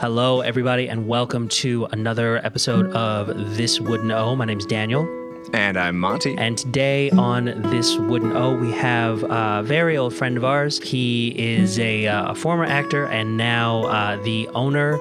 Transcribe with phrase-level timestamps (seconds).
[0.00, 4.34] Hello, everybody, and welcome to another episode of This Wouldn't O.
[4.34, 5.02] My name's Daniel,
[5.52, 6.34] And I'm Monty.
[6.38, 10.80] and today on This Wouldn't O, we have a very old friend of ours.
[10.80, 14.98] He is a, uh, a former actor and now uh, the owner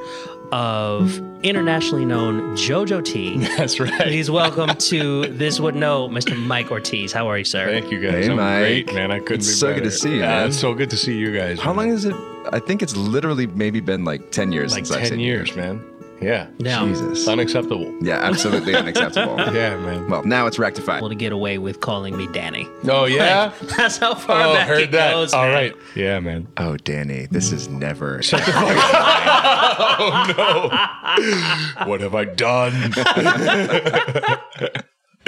[0.51, 3.37] of internationally known JoJo Tea.
[3.57, 3.93] That's right.
[4.01, 6.35] Please welcome to This Wouldn't O, Mr.
[6.37, 7.13] Mike Ortiz.
[7.13, 7.65] How are you, sir?
[7.67, 8.25] Thank you guys.
[8.25, 8.85] Hey, I'm Mike.
[8.87, 9.11] great, man.
[9.11, 10.47] I couldn't It's be so good to see you, Yeah, man.
[10.49, 11.57] It's so good to see you guys.
[11.59, 11.87] How man.
[11.87, 12.15] long is it?
[12.51, 15.55] I think it's literally maybe been like 10 years Like since I've ten seen years,
[15.55, 15.83] man.
[16.21, 16.47] Yeah.
[16.59, 17.27] Now, Jesus.
[17.27, 17.95] Unacceptable.
[18.01, 19.37] Yeah, absolutely unacceptable.
[19.59, 20.09] Yeah, man.
[20.09, 20.97] Well, now it's rectified.
[20.97, 22.67] able to get away with calling me Danny.
[22.85, 23.51] Oh yeah.
[23.59, 25.13] Like, that's how far oh, back heard it that.
[25.13, 25.33] goes.
[25.33, 25.53] All man.
[25.53, 25.73] right.
[25.95, 26.47] Yeah, man.
[26.57, 28.21] Oh, Danny, this is never.
[28.33, 28.39] oh
[31.77, 31.85] no.
[31.87, 32.93] what have I done?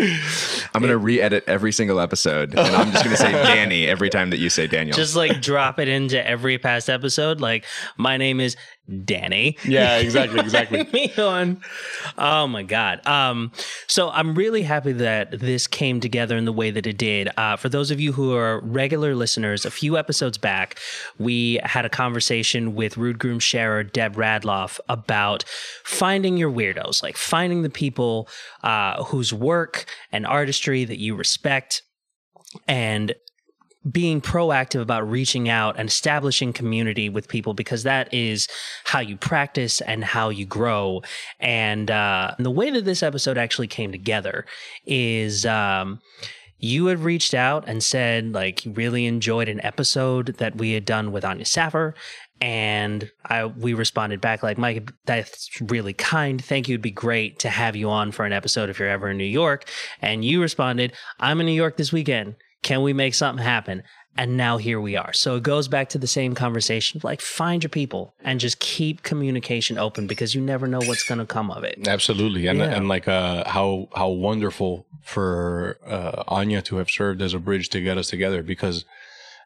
[0.02, 3.88] I'm going to re edit every single episode, and I'm just going to say Danny
[3.88, 4.96] every time that you say Daniel.
[4.96, 7.40] Just like drop it into every past episode.
[7.40, 7.66] Like,
[7.98, 8.56] my name is
[9.06, 9.58] Danny.
[9.66, 10.84] yeah, exactly, exactly.
[10.94, 11.62] me on.
[12.18, 13.06] Oh my god.
[13.08, 13.52] Um,
[13.88, 17.30] so I'm really happy that this came together in the way that it did.
[17.38, 20.78] Uh, for those of you who are regular listeners, a few episodes back,
[21.18, 25.44] we had a conversation with Rude Groom Sharer Deb Radloff about
[25.84, 28.28] finding your weirdos, like finding the people
[28.64, 31.84] uh, whose work and artistry that you respect
[32.68, 33.14] and
[33.90, 38.48] being proactive about reaching out and establishing community with people because that is
[38.84, 41.02] how you practice and how you grow.
[41.40, 44.46] And, uh, the way that this episode actually came together
[44.86, 46.00] is um,
[46.62, 50.86] you had reached out and said like you really enjoyed an episode that we had
[50.86, 51.96] done with Anya Saffer.
[52.40, 56.44] And I we responded back like Mike, that's really kind.
[56.44, 56.74] Thank you.
[56.74, 59.24] It'd be great to have you on for an episode if you're ever in New
[59.24, 59.68] York.
[60.02, 62.36] And you responded, I'm in New York this weekend.
[62.62, 63.84] Can we make something happen?
[64.18, 65.14] And now here we are.
[65.14, 69.04] So it goes back to the same conversation like find your people and just keep
[69.04, 71.88] communication open because you never know what's going to come of it.
[71.88, 72.76] Absolutely, and Yeah.
[72.76, 77.70] and like uh, how how wonderful for uh, Anya to have served as a bridge
[77.70, 78.84] to get us together because.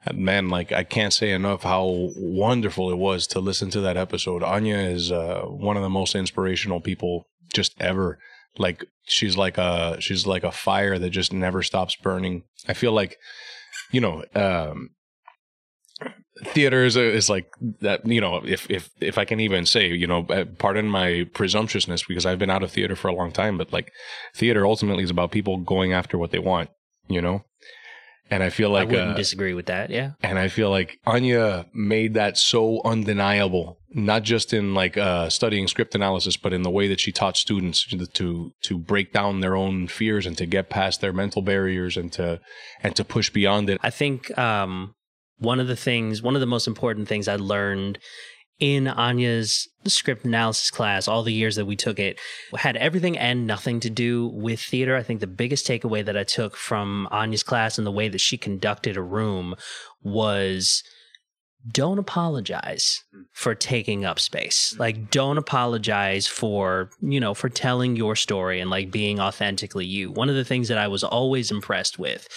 [0.08, 3.98] uh, Man, like I can't say enough how wonderful it was to listen to that
[3.98, 4.44] episode.
[4.44, 8.20] Anya is uh, one of the most inspirational people just ever.
[8.58, 12.44] Like she's like a she's like a fire that just never stops burning.
[12.68, 13.18] I feel like,
[13.92, 14.90] you know, um,
[16.44, 17.50] theater is, is like
[17.80, 21.26] that you know if if if i can even say you know uh, pardon my
[21.34, 23.92] presumptuousness because i've been out of theater for a long time but like
[24.36, 26.70] theater ultimately is about people going after what they want
[27.08, 27.46] you know
[28.30, 29.90] and i feel like I wouldn't uh, disagree with that.
[29.90, 30.12] Yeah.
[30.22, 35.68] and i feel like anya made that so undeniable not just in like uh studying
[35.68, 39.56] script analysis but in the way that she taught students to to break down their
[39.56, 42.40] own fears and to get past their mental barriers and to
[42.84, 44.96] and to push beyond it I think um,
[45.38, 48.00] one of the things, one of the most important things I learned
[48.58, 52.20] in Anya's script analysis class, all the years that we took it,
[52.56, 54.96] had everything and nothing to do with theater.
[54.96, 58.22] I think the biggest takeaway that I took from Anya's class and the way that
[58.22, 59.56] she conducted a room
[60.02, 60.84] was
[61.72, 63.24] don't apologize hmm.
[63.34, 64.74] for taking up space.
[64.74, 64.80] Hmm.
[64.80, 70.12] Like don't apologize for, you know, for telling your story and like being authentically you.
[70.12, 72.28] One of the things that I was always impressed with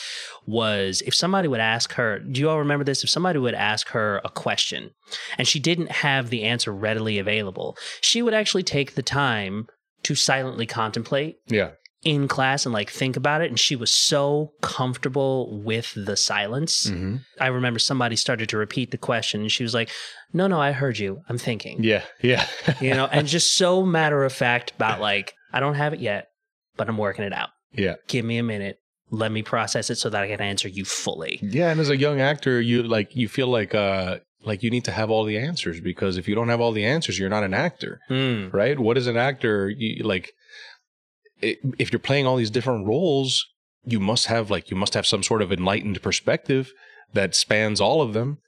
[0.47, 3.05] was if somebody would ask her, do you all remember this?
[3.05, 4.91] If somebody would ask her a question
[5.37, 9.69] and she didn't have the answer readily available, she would actually take the time
[10.05, 11.71] to silently contemplate yeah
[12.05, 16.87] in class and like think about it and she was so comfortable with the silence
[16.89, 17.17] mm-hmm.
[17.41, 19.91] I remember somebody started to repeat the question and she was like,
[20.33, 21.23] No, no, I heard you.
[21.29, 21.83] I'm thinking.
[21.83, 22.47] yeah yeah
[22.81, 26.29] You know, and just so matter of fact about like, I don't have it yet,
[26.77, 27.49] but I'm working it out.
[27.73, 28.79] yeah Give me a minute.
[29.11, 31.41] Let me process it so that I can answer you fully.
[31.43, 34.85] Yeah, and as a young actor, you like you feel like uh like you need
[34.85, 37.43] to have all the answers because if you don't have all the answers, you're not
[37.43, 38.53] an actor, Mm.
[38.53, 38.79] right?
[38.79, 39.69] What is an actor?
[39.69, 40.33] You, like
[41.41, 43.47] it, if you're playing all these different roles,
[43.85, 46.73] you must have like you must have some sort of enlightened perspective
[47.15, 48.39] that spans all of them.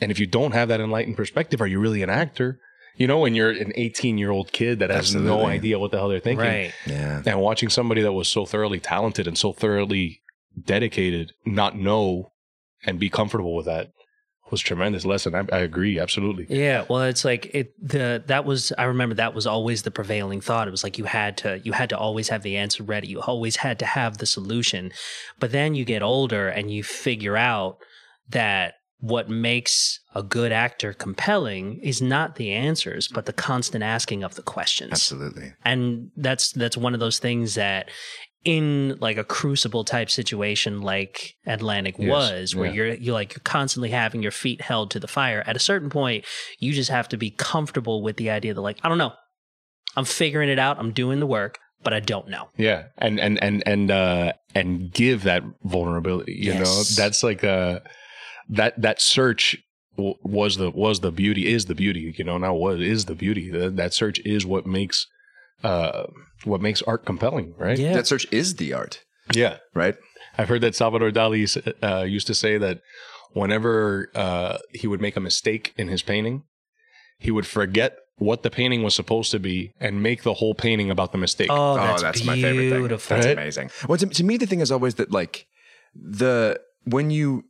[0.00, 2.58] And if you don't have that enlightened perspective, are you really an actor?
[2.96, 5.98] You know, when you're an 18 year old kid that has no idea what the
[5.98, 6.72] hell they're thinking, Right.
[6.86, 7.22] yeah.
[7.24, 10.20] and watching somebody that was so thoroughly talented and so thoroughly
[10.64, 12.32] dedicated not know
[12.84, 13.92] and be comfortable with that
[14.50, 15.34] was tremendous lesson.
[15.34, 16.46] I, I agree, absolutely.
[16.48, 17.74] Yeah, well, it's like it.
[17.80, 20.68] The that was I remember that was always the prevailing thought.
[20.68, 23.08] It was like you had to you had to always have the answer ready.
[23.08, 24.92] You always had to have the solution.
[25.38, 27.78] But then you get older and you figure out
[28.28, 34.22] that what makes a good actor compelling is not the answers, but the constant asking
[34.22, 35.54] of the questions Absolutely.
[35.64, 37.90] and that's that's one of those things that
[38.44, 42.72] in like a crucible type situation like Atlantic Yes, was, where yeah.
[42.72, 45.42] you're you're like you're constantly having your feet held to the fire.
[45.46, 46.24] At a certain point,
[46.58, 49.12] you just have to be comfortable with the idea that like I don't know,
[49.96, 52.48] I'm figuring it out, I'm doing the work, but I don't know.
[52.56, 56.34] Yeah, and and and and uh, and give that vulnerability.
[56.34, 57.80] You know, that's like uh
[58.48, 59.56] that that search
[59.96, 62.14] w- was the was the beauty is the beauty.
[62.16, 63.50] You know, now what is the beauty?
[63.50, 65.06] That, that search is what makes
[65.62, 66.06] uh
[66.44, 67.78] what makes art compelling, right?
[67.78, 67.92] Yeah.
[67.94, 69.02] That search is the art,
[69.34, 69.58] yeah.
[69.74, 69.94] right?
[70.38, 71.44] I've heard that Salvador Dali
[71.82, 72.80] uh, used to say that
[73.32, 76.44] whenever uh, he would make a mistake in his painting,
[77.18, 80.90] he would forget what the painting was supposed to be and make the whole painting
[80.90, 81.48] about the mistake.
[81.50, 82.36] Oh, Oh, that's, that's, beautiful.
[82.36, 82.88] my favorite thing.
[82.88, 83.32] That's Right?
[83.38, 83.70] amazing.
[83.88, 85.46] Well, to, to me, the thing is always that like
[85.94, 87.44] the when you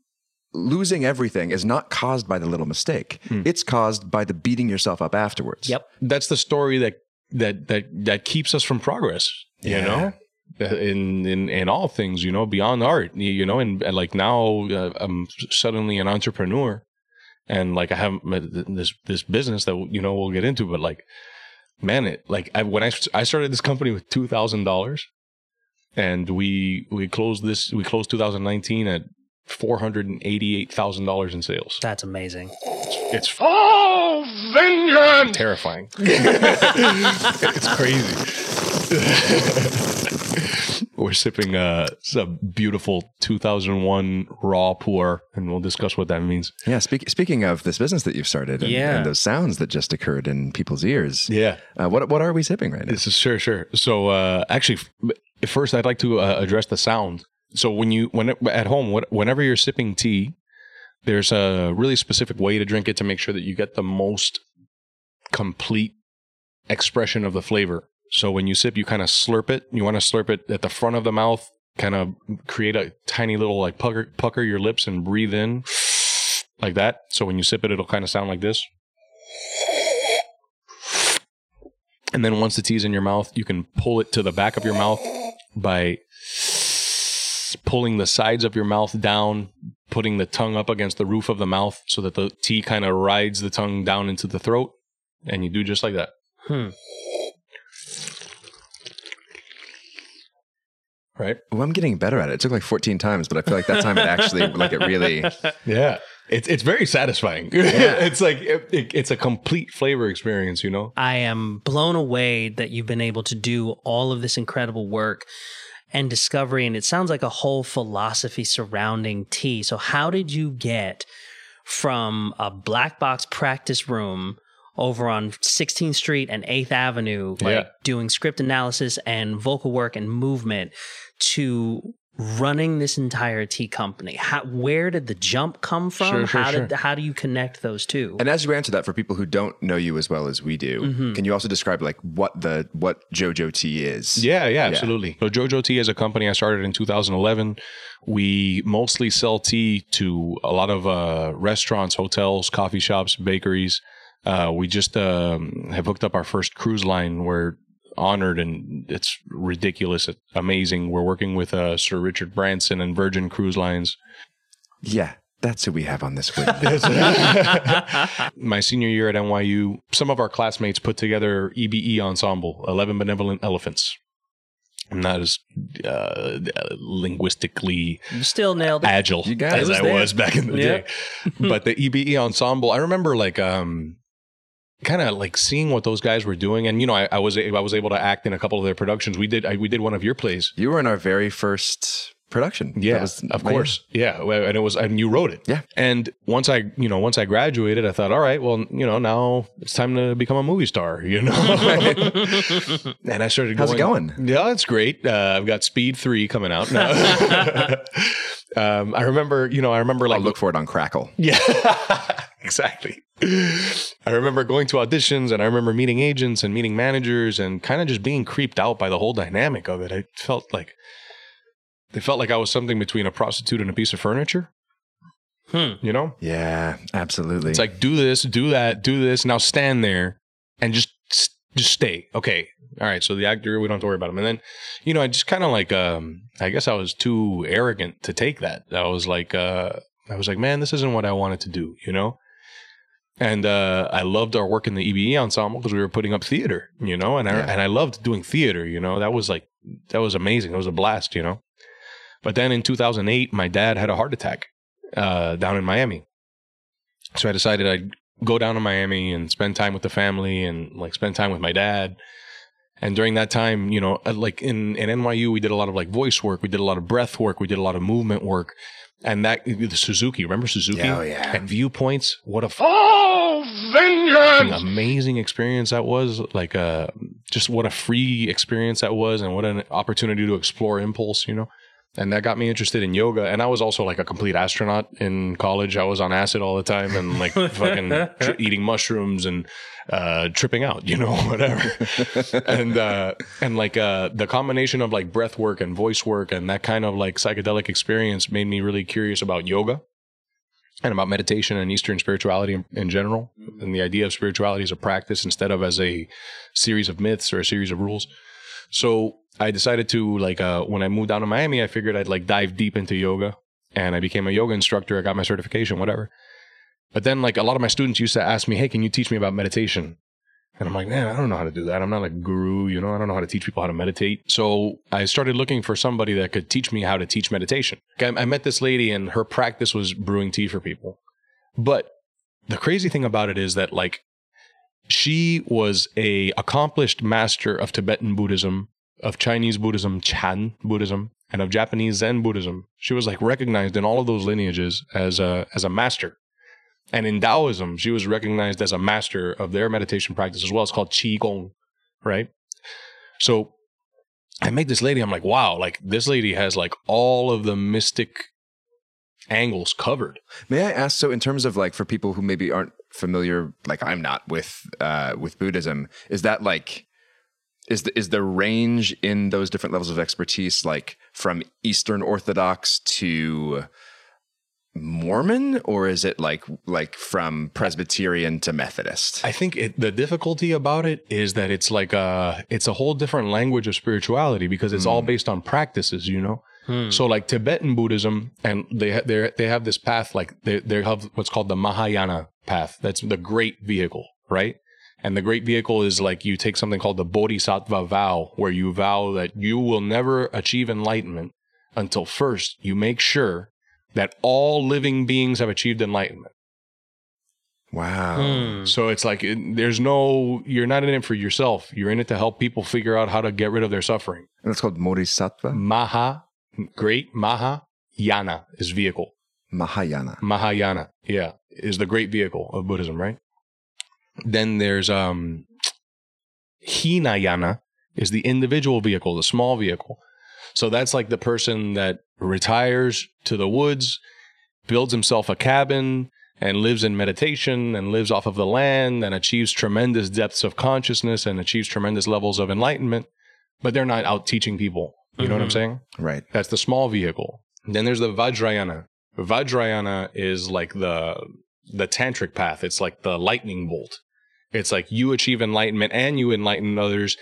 [0.52, 3.20] losing everything is not caused by the little mistake.
[3.30, 5.68] It's caused by the beating yourself up afterwards.
[5.68, 5.86] Yep.
[6.02, 6.94] That's the story that
[7.32, 9.30] that that that keeps us from progress.
[9.62, 10.12] You know.
[10.60, 13.96] Uh, In, in in all things, you know, beyond art, you you know, and, and
[13.96, 16.82] like now uh, I'm suddenly an entrepreneur,
[17.46, 21.00] and like I have this this business that you know we'll get into, but like,
[21.80, 25.06] man, it like I, when I I started this company with two thousand dollars,
[25.96, 29.02] and we we closed this we closed 2019 at
[29.46, 31.78] four hundred and eighty eight thousand dollars in sales.
[31.80, 32.50] That's amazing.
[32.92, 35.88] It's oh vengeance terrifying.
[35.98, 38.16] it's crazy.
[40.96, 46.52] We're sipping uh some beautiful 2001 raw pu-erh, and we'll discuss what that means.
[46.66, 46.78] Yeah.
[46.78, 48.96] Speak, speaking of this business that you've started and, Yeah.
[48.98, 52.42] and those sounds that just occurred in people's ears, Yeah, uh, what what are we
[52.42, 52.92] sipping right now?
[52.92, 53.68] this is sure, sure.
[53.74, 54.78] So uh actually,
[55.46, 57.24] first I'd like to uh, address the sound.
[57.54, 60.34] So when you when at home, what, whenever you're sipping tea,
[61.04, 63.82] there's a really specific way to drink it to make sure that you get the
[63.82, 64.40] most
[65.32, 65.94] complete
[66.68, 67.88] expression of the flavor.
[68.10, 69.64] So when you sip, you kind of slurp it.
[69.72, 71.48] You want to slurp it at the front of the mouth,
[71.78, 72.14] kind of
[72.46, 75.64] create a tiny little like pucker, pucker your lips and breathe in
[76.60, 77.02] like that.
[77.08, 78.66] So when you sip it, it'll kind of sound like this.
[82.12, 84.56] And then once the tea's in your mouth, you can pull it to the back
[84.56, 85.00] of your mouth
[85.54, 85.98] by
[87.70, 89.48] pulling the sides of your mouth down,
[89.90, 92.84] putting the tongue up against the roof of the mouth so that the tea kind
[92.84, 94.72] of rides the tongue down into the throat.
[95.24, 96.08] And you do just like that.
[96.48, 96.70] Hmm.
[101.16, 101.36] Right?
[101.52, 102.32] Well, I'm getting better at it.
[102.34, 104.78] It took like 14 times, but I feel like that time it actually like it
[104.78, 105.22] really.
[105.64, 105.98] Yeah.
[106.28, 107.50] It's, it's very satisfying.
[107.52, 110.92] it's like, it, it- it's a complete flavor experience, you know?
[110.96, 115.24] I am blown away that you've been able to do all of this incredible work
[115.92, 116.66] and discovery.
[116.66, 119.62] And it sounds like a whole philosophy surrounding tea.
[119.62, 121.04] So, how did you get
[121.64, 124.38] from a black box practice room
[124.76, 127.68] over on 16th Street and 8th Avenue, like Yeah.
[127.84, 130.72] doing script analysis and vocal work and movement,
[131.18, 134.16] to running this entire tea company?
[134.16, 136.10] How, where did the jump come from?
[136.10, 136.66] Sure, sure, how sure.
[136.66, 138.16] did how do you connect those two?
[138.20, 140.56] And as you answer that, for people who don't know you as well as we
[140.56, 141.14] do, Mhm.
[141.14, 144.22] can you also describe like what the what JoJo Tea is?
[144.24, 145.16] Yeah, yeah, absolutely.
[145.20, 147.56] So Jojo Tea is a company I started in 2011.
[148.06, 153.80] We mostly sell tea to a lot of uh, restaurants, hotels, coffee shops, bakeries.
[154.24, 157.24] Uh, we just um, have hooked up our first cruise line.
[157.24, 157.54] We're
[157.96, 160.90] honored and it's ridiculous, amazing.
[160.90, 163.96] We're working with uh, Sir Richard Branson and Virgin Cruise Lines.
[164.82, 166.46] Yeah, that's who we have on this week.
[168.36, 173.42] My senior year at NYU, some of our classmates put together EBE ensemble, Eleven Benevolent
[173.44, 173.96] Elephants.
[174.90, 175.38] And that is
[175.84, 176.40] uh,
[176.78, 178.88] linguistically you still nailed it.
[178.88, 179.62] agile You got it.
[179.62, 179.94] as It was I there.
[179.94, 180.64] was back in the Yeah.
[180.78, 180.84] day.
[181.38, 183.96] but the EBE ensemble, I remember like um
[184.84, 187.36] kind of like seeing what those guys were doing, and you know, I, I was
[187.38, 189.18] I was able to act in a couple of their productions.
[189.18, 190.52] We did I, we did one of your plays.
[190.56, 192.72] you were in our very first production.
[192.76, 193.82] Yeah, was- of course.
[193.90, 195.42] Yeah, and it was and you wrote it.
[195.48, 195.62] Yeah.
[195.76, 198.98] And once I, you know, once I graduated, I thought, all right, well, you know,
[199.00, 201.32] now it's time to become a movie star, you know.
[203.04, 203.58] and I started.
[203.58, 204.14] How's it going?
[204.18, 205.04] Yeah, it's great.
[205.04, 206.70] Uh, I've got Speed Three coming out.
[206.70, 206.88] No.
[208.56, 211.10] um, I remember, you know, I remember like I'll look for it on Crackle.
[211.16, 211.36] yeah,
[212.44, 213.02] exactly.
[213.22, 217.80] I remember going to auditions and I remember meeting agents and meeting managers and kind
[217.82, 219.92] of just being creeped out by the whole dynamic of it.
[219.92, 220.72] I felt like
[221.92, 224.50] they felt like I was something between a prostitute and a piece of furniture,
[225.50, 225.72] Hmm.
[225.82, 226.14] you know?
[226.20, 227.50] Yeah, absolutely.
[227.50, 230.20] It's like do this, do that, do this, now stand there
[230.60, 230.90] and just
[231.56, 232.06] just stay.
[232.14, 232.48] Okay.
[232.80, 234.18] All right, so the actor we don't have to worry about him.
[234.18, 234.40] And then,
[234.84, 238.12] you know, I just kind of like um I guess I was too arrogant to
[238.12, 238.62] take that.
[238.72, 239.72] I was like uh
[240.08, 242.16] I was like, man, this isn't what I wanted to do, you know?
[243.20, 246.24] And uh, I loved our work in the EBE ensemble because we were putting up
[246.24, 247.46] theater, you know, and I, Yeah.
[247.52, 249.46] and I loved doing theater, you know, that was like,
[249.90, 250.54] that was amazing.
[250.54, 251.42] It was a blast, you know.
[252.22, 254.46] But then in 2008, my dad had a heart attack
[254.96, 256.04] uh, down in Miami.
[257.16, 257.90] So I decided I'd
[258.24, 261.40] go down to Miami and spend time with the family and like spend time with
[261.42, 261.96] my dad.
[262.82, 265.68] And during that time, you know, uh, like in, in NYU, we did a lot
[265.68, 267.76] of like voice work, we did a lot of breath work, we did a lot
[267.76, 268.54] of movement work.
[269.02, 270.82] And that, the Suzuki, remember Suzuki?
[270.82, 271.34] Oh, yeah.
[271.34, 272.18] And viewpoints.
[272.24, 274.60] What a f- Oh, vengeance!
[274.62, 276.20] amazing experience that was.
[276.34, 276.88] Like, uh,
[277.30, 281.34] just what a free experience that was and what an opportunity to explore impulse, you
[281.34, 281.48] know?
[281.96, 283.26] And that got me interested in yoga.
[283.26, 285.76] And I was also like a complete astronaut in college.
[285.76, 287.88] I was on acid all the time and like fucking
[288.20, 289.46] tr- eating mushrooms and
[289.88, 291.68] uh, tripping out, you know, whatever.
[292.46, 296.48] and uh, and like uh, the combination of like breath work and voice work and
[296.48, 299.80] that kind of like psychedelic experience made me really curious about yoga
[300.82, 304.72] and about meditation and Eastern spirituality in, in general, and the idea of spirituality as
[304.72, 306.08] a practice instead of as a
[306.54, 308.06] series of myths or a series of rules.
[308.70, 312.08] So I decided to like uh, when I moved down to Miami, I figured I'd
[312.08, 313.36] like dive deep into yoga,
[313.74, 314.98] and I became a yoga instructor.
[314.98, 316.10] I got my certification, whatever.
[316.92, 318.90] But then like a lot of my students used to ask me, "Hey, can you
[318.90, 319.96] teach me about meditation?"
[320.60, 321.80] And I'm like, man, I don't know how to do that.
[321.80, 323.72] I'm not a guru, you know, I don't know how to teach people how to
[323.72, 324.30] meditate.
[324.30, 327.78] So I started looking for somebody that could teach me how to teach meditation.
[327.98, 330.98] I met this lady and her practice was brewing tea for people.
[331.56, 331.90] But
[332.46, 334.04] the crazy thing about it is that like
[334.86, 338.68] she was a accomplished master of Tibetan Buddhism,
[339.02, 342.66] of Chinese Buddhism, Chan Buddhism, and of Japanese Zen Buddhism.
[342.76, 346.16] She was like recognized in all of those lineages as a as a master.
[346.92, 350.64] And in Taoism, she was recognized as a master of their meditation practice as well.
[350.64, 351.52] It's called Qi Gong,
[352.02, 352.30] right?
[353.20, 353.54] So
[354.42, 355.00] I met this lady.
[355.00, 358.24] I'm like, wow, like this lady has like all of the mystic
[359.28, 360.20] angles covered.
[360.48, 360.98] May I ask?
[360.98, 364.62] So, in terms of like for people who maybe aren't familiar, like I'm not with
[364.80, 366.86] uh, with Buddhism, is that like
[367.70, 372.80] is the, is the range in those different levels of expertise like from Eastern Orthodox
[372.80, 373.64] to
[374.74, 379.24] Mormon, or is it like like from Presbyterian to Methodist?
[379.24, 382.94] I think it, the difficulty about it is that it's like a it's a whole
[382.94, 385.06] different language of spirituality because it's all hmm.
[385.06, 386.42] based on practices, you know.
[386.66, 386.90] Hmm.
[386.90, 391.10] So like Tibetan Buddhism, and they they they have this path like they they have
[391.14, 392.78] what's called the Mahayana path.
[392.80, 394.56] That's the great vehicle, right?
[395.02, 398.72] And the great vehicle is like you take something called the Bodhisattva vow, where you
[398.72, 401.32] vow that you will never achieve enlightenment
[401.74, 403.50] until first you make sure
[403.94, 406.32] that all living beings have achieved enlightenment.
[407.72, 408.16] Wow.
[408.16, 408.64] Hmm.
[408.64, 411.72] So it's like it, there's no, you're not in it for yourself.
[411.72, 414.26] You're in it to help people figure out how to get rid of their suffering.
[414.42, 416.24] And it's called Bodhisattva Maha,
[416.76, 417.62] great Maha,
[417.98, 419.12] Yana is vehicle.
[419.52, 420.18] Mahayana.
[420.22, 423.18] Mahayana, yeah, is the great vehicle of Buddhism, right?
[424.24, 425.46] Then there's um
[426.62, 427.60] Hinayana
[427.96, 429.98] is the individual vehicle, the small vehicle.
[430.54, 434.00] So that's like the person that retires to the woods,
[434.66, 439.14] builds himself a cabin, and lives in meditation and lives off of the land and
[439.14, 443.06] achieves tremendous depths of consciousness and achieves tremendous levels of enlightenment,
[443.62, 444.94] but they're not out teaching people.
[445.18, 445.52] You know what I'm Mhm.
[445.52, 445.80] saying?
[445.98, 446.24] Right.
[446.32, 447.42] That's the small vehicle.
[447.66, 448.86] Then there's the Vajrayana.
[449.18, 451.14] Vajrayana is like the
[451.72, 452.62] the tantric path.
[452.64, 454.00] It's like the lightning bolt.
[454.52, 457.16] It's like you achieve enlightenment and you enlighten others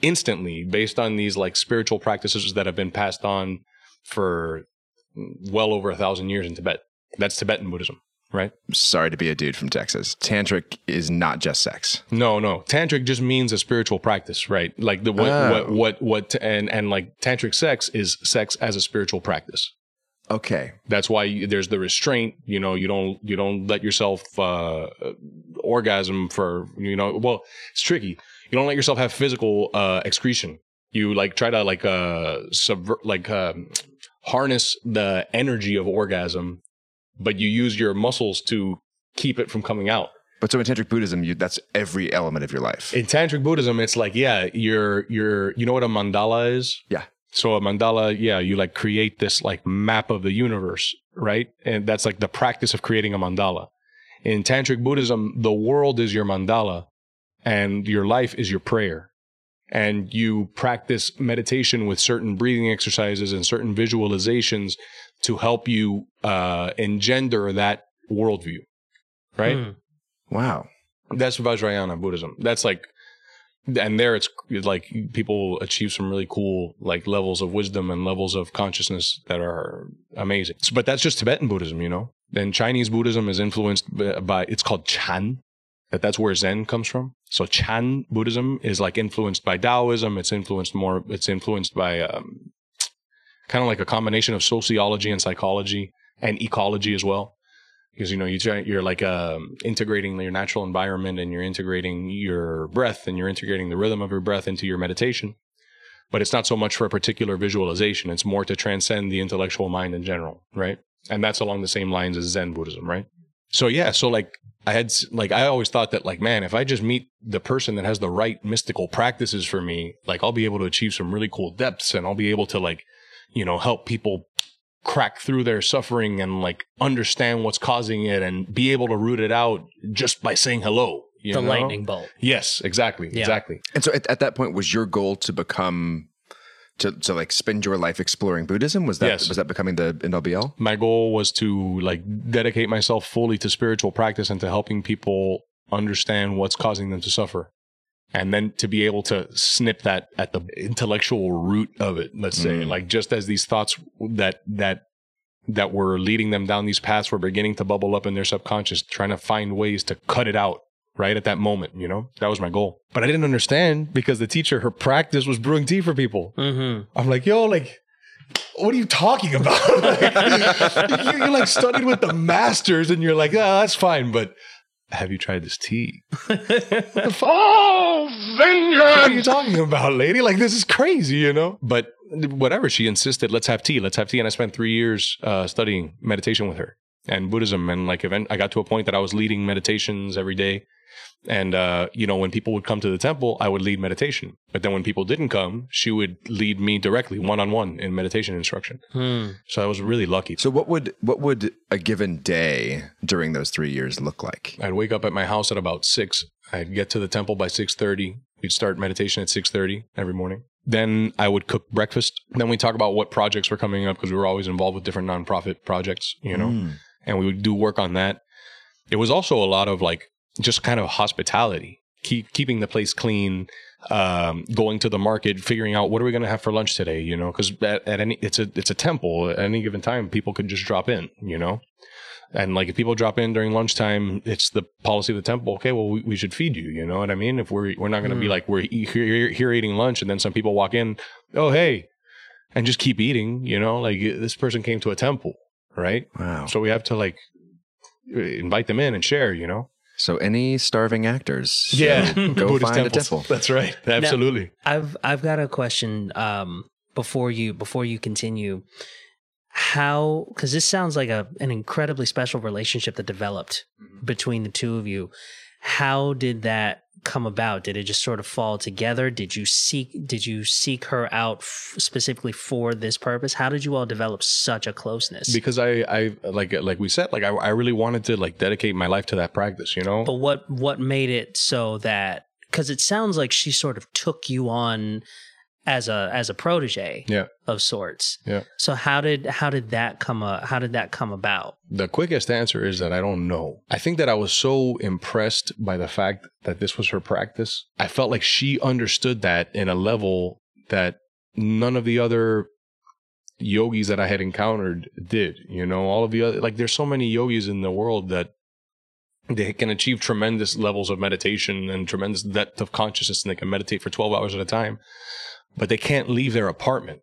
[0.00, 3.60] instantly based on these like spiritual practices that have been passed on
[4.04, 4.64] for
[5.50, 6.80] well over a thousand years in Tibet.
[7.18, 8.00] That's Tibetan Buddhism,
[8.32, 8.50] right?
[8.72, 10.16] Sorry to be a dude from Texas.
[10.16, 12.02] Tantric is not just sex.
[12.10, 12.60] No, no.
[12.66, 14.72] Tantric just means a spiritual practice, right?
[14.80, 15.50] Like the what Oh.
[15.52, 19.72] what what what and and like tantric sex is sex as a spiritual practice.
[20.32, 20.72] Okay.
[20.88, 22.34] That's why there's the restraint.
[22.46, 24.88] You know, you don't you don't let yourself uh,
[25.62, 27.18] orgasm for you know.
[27.18, 28.18] Well, it's tricky.
[28.50, 30.58] You don't let yourself have physical uh, excretion.
[30.90, 33.68] You like try to like uh subvert like um,
[34.22, 36.62] harness the energy of orgasm,
[37.20, 38.80] but you use your muscles to
[39.16, 40.08] keep it from coming out.
[40.40, 42.92] But so in Tantric Buddhism, you, that's every element of your life.
[42.94, 46.82] In tantric Buddhism, it's like yeah, you're you're you know what a mandala is.
[46.88, 47.04] Yeah.
[47.32, 51.48] So a mandala, yeah, you like create this like map of the universe, right?
[51.64, 53.68] And that's like the practice of creating a mandala.
[54.22, 56.86] In tantric Buddhism, the world is your mandala,
[57.44, 59.10] and your life is your prayer.
[59.70, 64.74] And you practice meditation with certain breathing exercises and certain visualizations
[65.22, 68.58] to help you uh, engender that worldview,
[69.38, 69.56] right?
[69.56, 69.70] Hmm.
[70.30, 70.66] wow.
[71.10, 72.36] That's Vajrayana Buddhism.
[72.38, 72.86] That's like,
[73.66, 78.34] and there it's like people achieve some really cool like levels of wisdom and levels
[78.34, 80.56] of consciousness that are amazing.
[80.60, 82.12] So- but that's just Tibetan Buddhism, you know.
[82.30, 85.38] Then Chinese Buddhism is influenced by, by it's called Chan.
[85.90, 87.14] That that's where Zen comes from.
[87.30, 90.16] So Chan Buddhism is like influenced by Taoism.
[90.16, 91.04] It's influenced more.
[91.08, 92.52] It's influenced by um,
[93.48, 95.92] kind of like a combination of sociology and psychology
[96.22, 97.34] and ecology as well.
[97.94, 102.08] Because you know you try, you're like um, integrating your natural environment and you're integrating
[102.08, 105.34] your breath and you're integrating the rhythm of your breath into your meditation.
[106.10, 108.10] But it's not so much for a particular visualization.
[108.10, 110.78] It's more to transcend the intellectual mind in general, right?
[111.10, 113.06] And that's along the same lines as Zen Buddhism, right?
[113.50, 116.64] So yeah, so like I had like I always thought that like man, if I
[116.64, 120.44] just meet the person that has the right mystical practices for me, like I'll be
[120.44, 122.84] able to achieve some really cool depths and I'll be able to like,
[123.32, 124.28] you know, help people
[124.84, 129.20] crack through their suffering and like understand what's causing it and be able to root
[129.20, 131.04] it out just by saying hello.
[131.20, 131.48] You the know?
[131.50, 132.08] lightning bolt.
[132.18, 133.20] Yes, exactly, Yeah.
[133.20, 133.60] exactly.
[133.76, 136.08] And so at, at that point, was your goal to become
[136.78, 138.86] to to like spend your life exploring Buddhism?
[138.86, 139.28] Was that Yes.
[139.28, 140.54] was that becoming the NLBL?
[140.58, 145.42] my goal was to like dedicate myself fully to spiritual practice and to helping people
[145.70, 147.50] understand what's causing them to suffer
[148.14, 152.38] and then to be able to snip that at the intellectual root of it let's
[152.38, 152.68] say Mm.
[152.68, 154.82] like just as these thoughts that that
[155.48, 158.82] that were leading them down these paths were beginning to bubble up in their subconscious
[158.82, 160.60] trying to find ways to cut it out
[160.96, 164.18] right at that moment you know that was my goal but i didn't understand because
[164.18, 166.98] the teacher her practice was brewing tea for people Mm-hmm.
[166.98, 167.78] I'm like, yo, like,
[168.56, 169.60] what are you talking about?
[169.82, 174.34] Like, you, you like studied with the masters, and you're like, ah, that's fine, but
[174.92, 176.02] have you tried this tea?
[177.22, 178.08] Oh,
[178.38, 180.20] What are you talking about, lady?
[180.20, 181.58] Like, this is crazy, you know?
[181.62, 185.16] But whatever, she insisted, let's have tea, let's have tea, and I spent three years
[185.22, 186.76] uh, studying meditation with her
[187.08, 190.16] and Buddhism, and like, event, I got to a point that I was leading meditations
[190.16, 190.66] every day.
[191.28, 194.36] And uh, you know, when people would come to the temple, I would lead meditation.
[194.52, 197.94] But then when people didn't come, she would lead me directly, one on one, in
[197.94, 198.80] meditation instruction.
[198.92, 199.30] Hmm.
[199.46, 200.36] So I was really lucky.
[200.38, 204.56] So what would what would a given day during those three years look like?
[204.60, 206.24] I'd wake up at my house at about six.
[206.52, 208.16] I'd get to the temple by six thirty.
[208.42, 210.42] We'd start meditation at six thirty every morning.
[210.64, 212.20] Then I would cook breakfast.
[212.30, 214.84] Then we talk about what projects were coming up because we were always involved with
[214.84, 216.72] different nonprofit projects, you know, Mm.
[217.06, 218.20] and we would do work on that.
[218.90, 220.04] It was also a lot of like
[220.40, 223.48] just kind of hospitality, keep keeping the place clean,
[223.90, 226.74] um, going to the market, figuring out what are we going to have for lunch
[226.76, 229.30] today, you know, because at, at any it's a it's a temple.
[229.30, 231.60] At any given time, people could just drop in, you know.
[232.34, 235.52] And like if people drop in during lunchtime, it's the policy of the temple.
[235.56, 236.70] Okay, well we, we should feed you.
[236.70, 237.38] You know what I mean?
[237.38, 238.30] If we're we're not going to be Mm.
[238.30, 240.96] like we're here, here eating lunch, and then some people walk in,
[241.34, 241.88] oh hey,
[242.54, 243.44] and just keep eating.
[243.44, 245.34] You know, like this person came to a temple,
[245.76, 246.08] right?
[246.18, 246.46] Wow.
[246.46, 247.16] So we have to like
[248.14, 249.34] invite them in and share.
[249.34, 249.68] You know?
[250.02, 253.24] So any starving actors, Yeah, go Buddhist find a temple.
[253.28, 253.76] That's right.
[253.86, 254.50] Absolutely.
[254.64, 256.64] I've I've got a question um,
[256.96, 258.64] before you before you continue.
[259.50, 263.64] How because this sounds like a an incredibly special relationship that developed
[264.04, 265.10] between the two of you.
[265.64, 267.62] How did that come about?
[267.64, 269.10] Did it just sort of fall together?
[269.10, 273.34] Did you seek did you seek her out f- specifically for this purpose?
[273.34, 275.32] How did you all develop such a closeness?
[275.32, 278.74] Because I, I like like we said, like I, I really wanted to like dedicate
[278.74, 279.76] my life to that practice.
[279.76, 280.04] You know?
[280.04, 284.28] But what what made it so that because it sounds like she sort of took
[284.28, 285.02] you on
[285.66, 287.26] as a as a protege Yeah.
[287.46, 288.18] of sorts.
[288.26, 288.42] Yeah.
[288.58, 291.54] So how did how did that come uh, how did that come about?
[291.70, 293.60] The quickest answer is that I don't know.
[293.70, 297.64] I think that I was so impressed by the fact that this was her practice.
[297.78, 300.96] I felt like she understood that in a level that
[301.36, 302.46] none of the other
[303.38, 305.36] yogis that I had encountered did.
[305.48, 308.30] You know, all of the other, like, there's so many yogis in the world that
[309.28, 313.48] they can achieve tremendous levels of meditation and tremendous depth of consciousness and they can
[313.50, 314.78] meditate for 12 hours at a time,
[315.56, 317.00] but they can't leave their apartment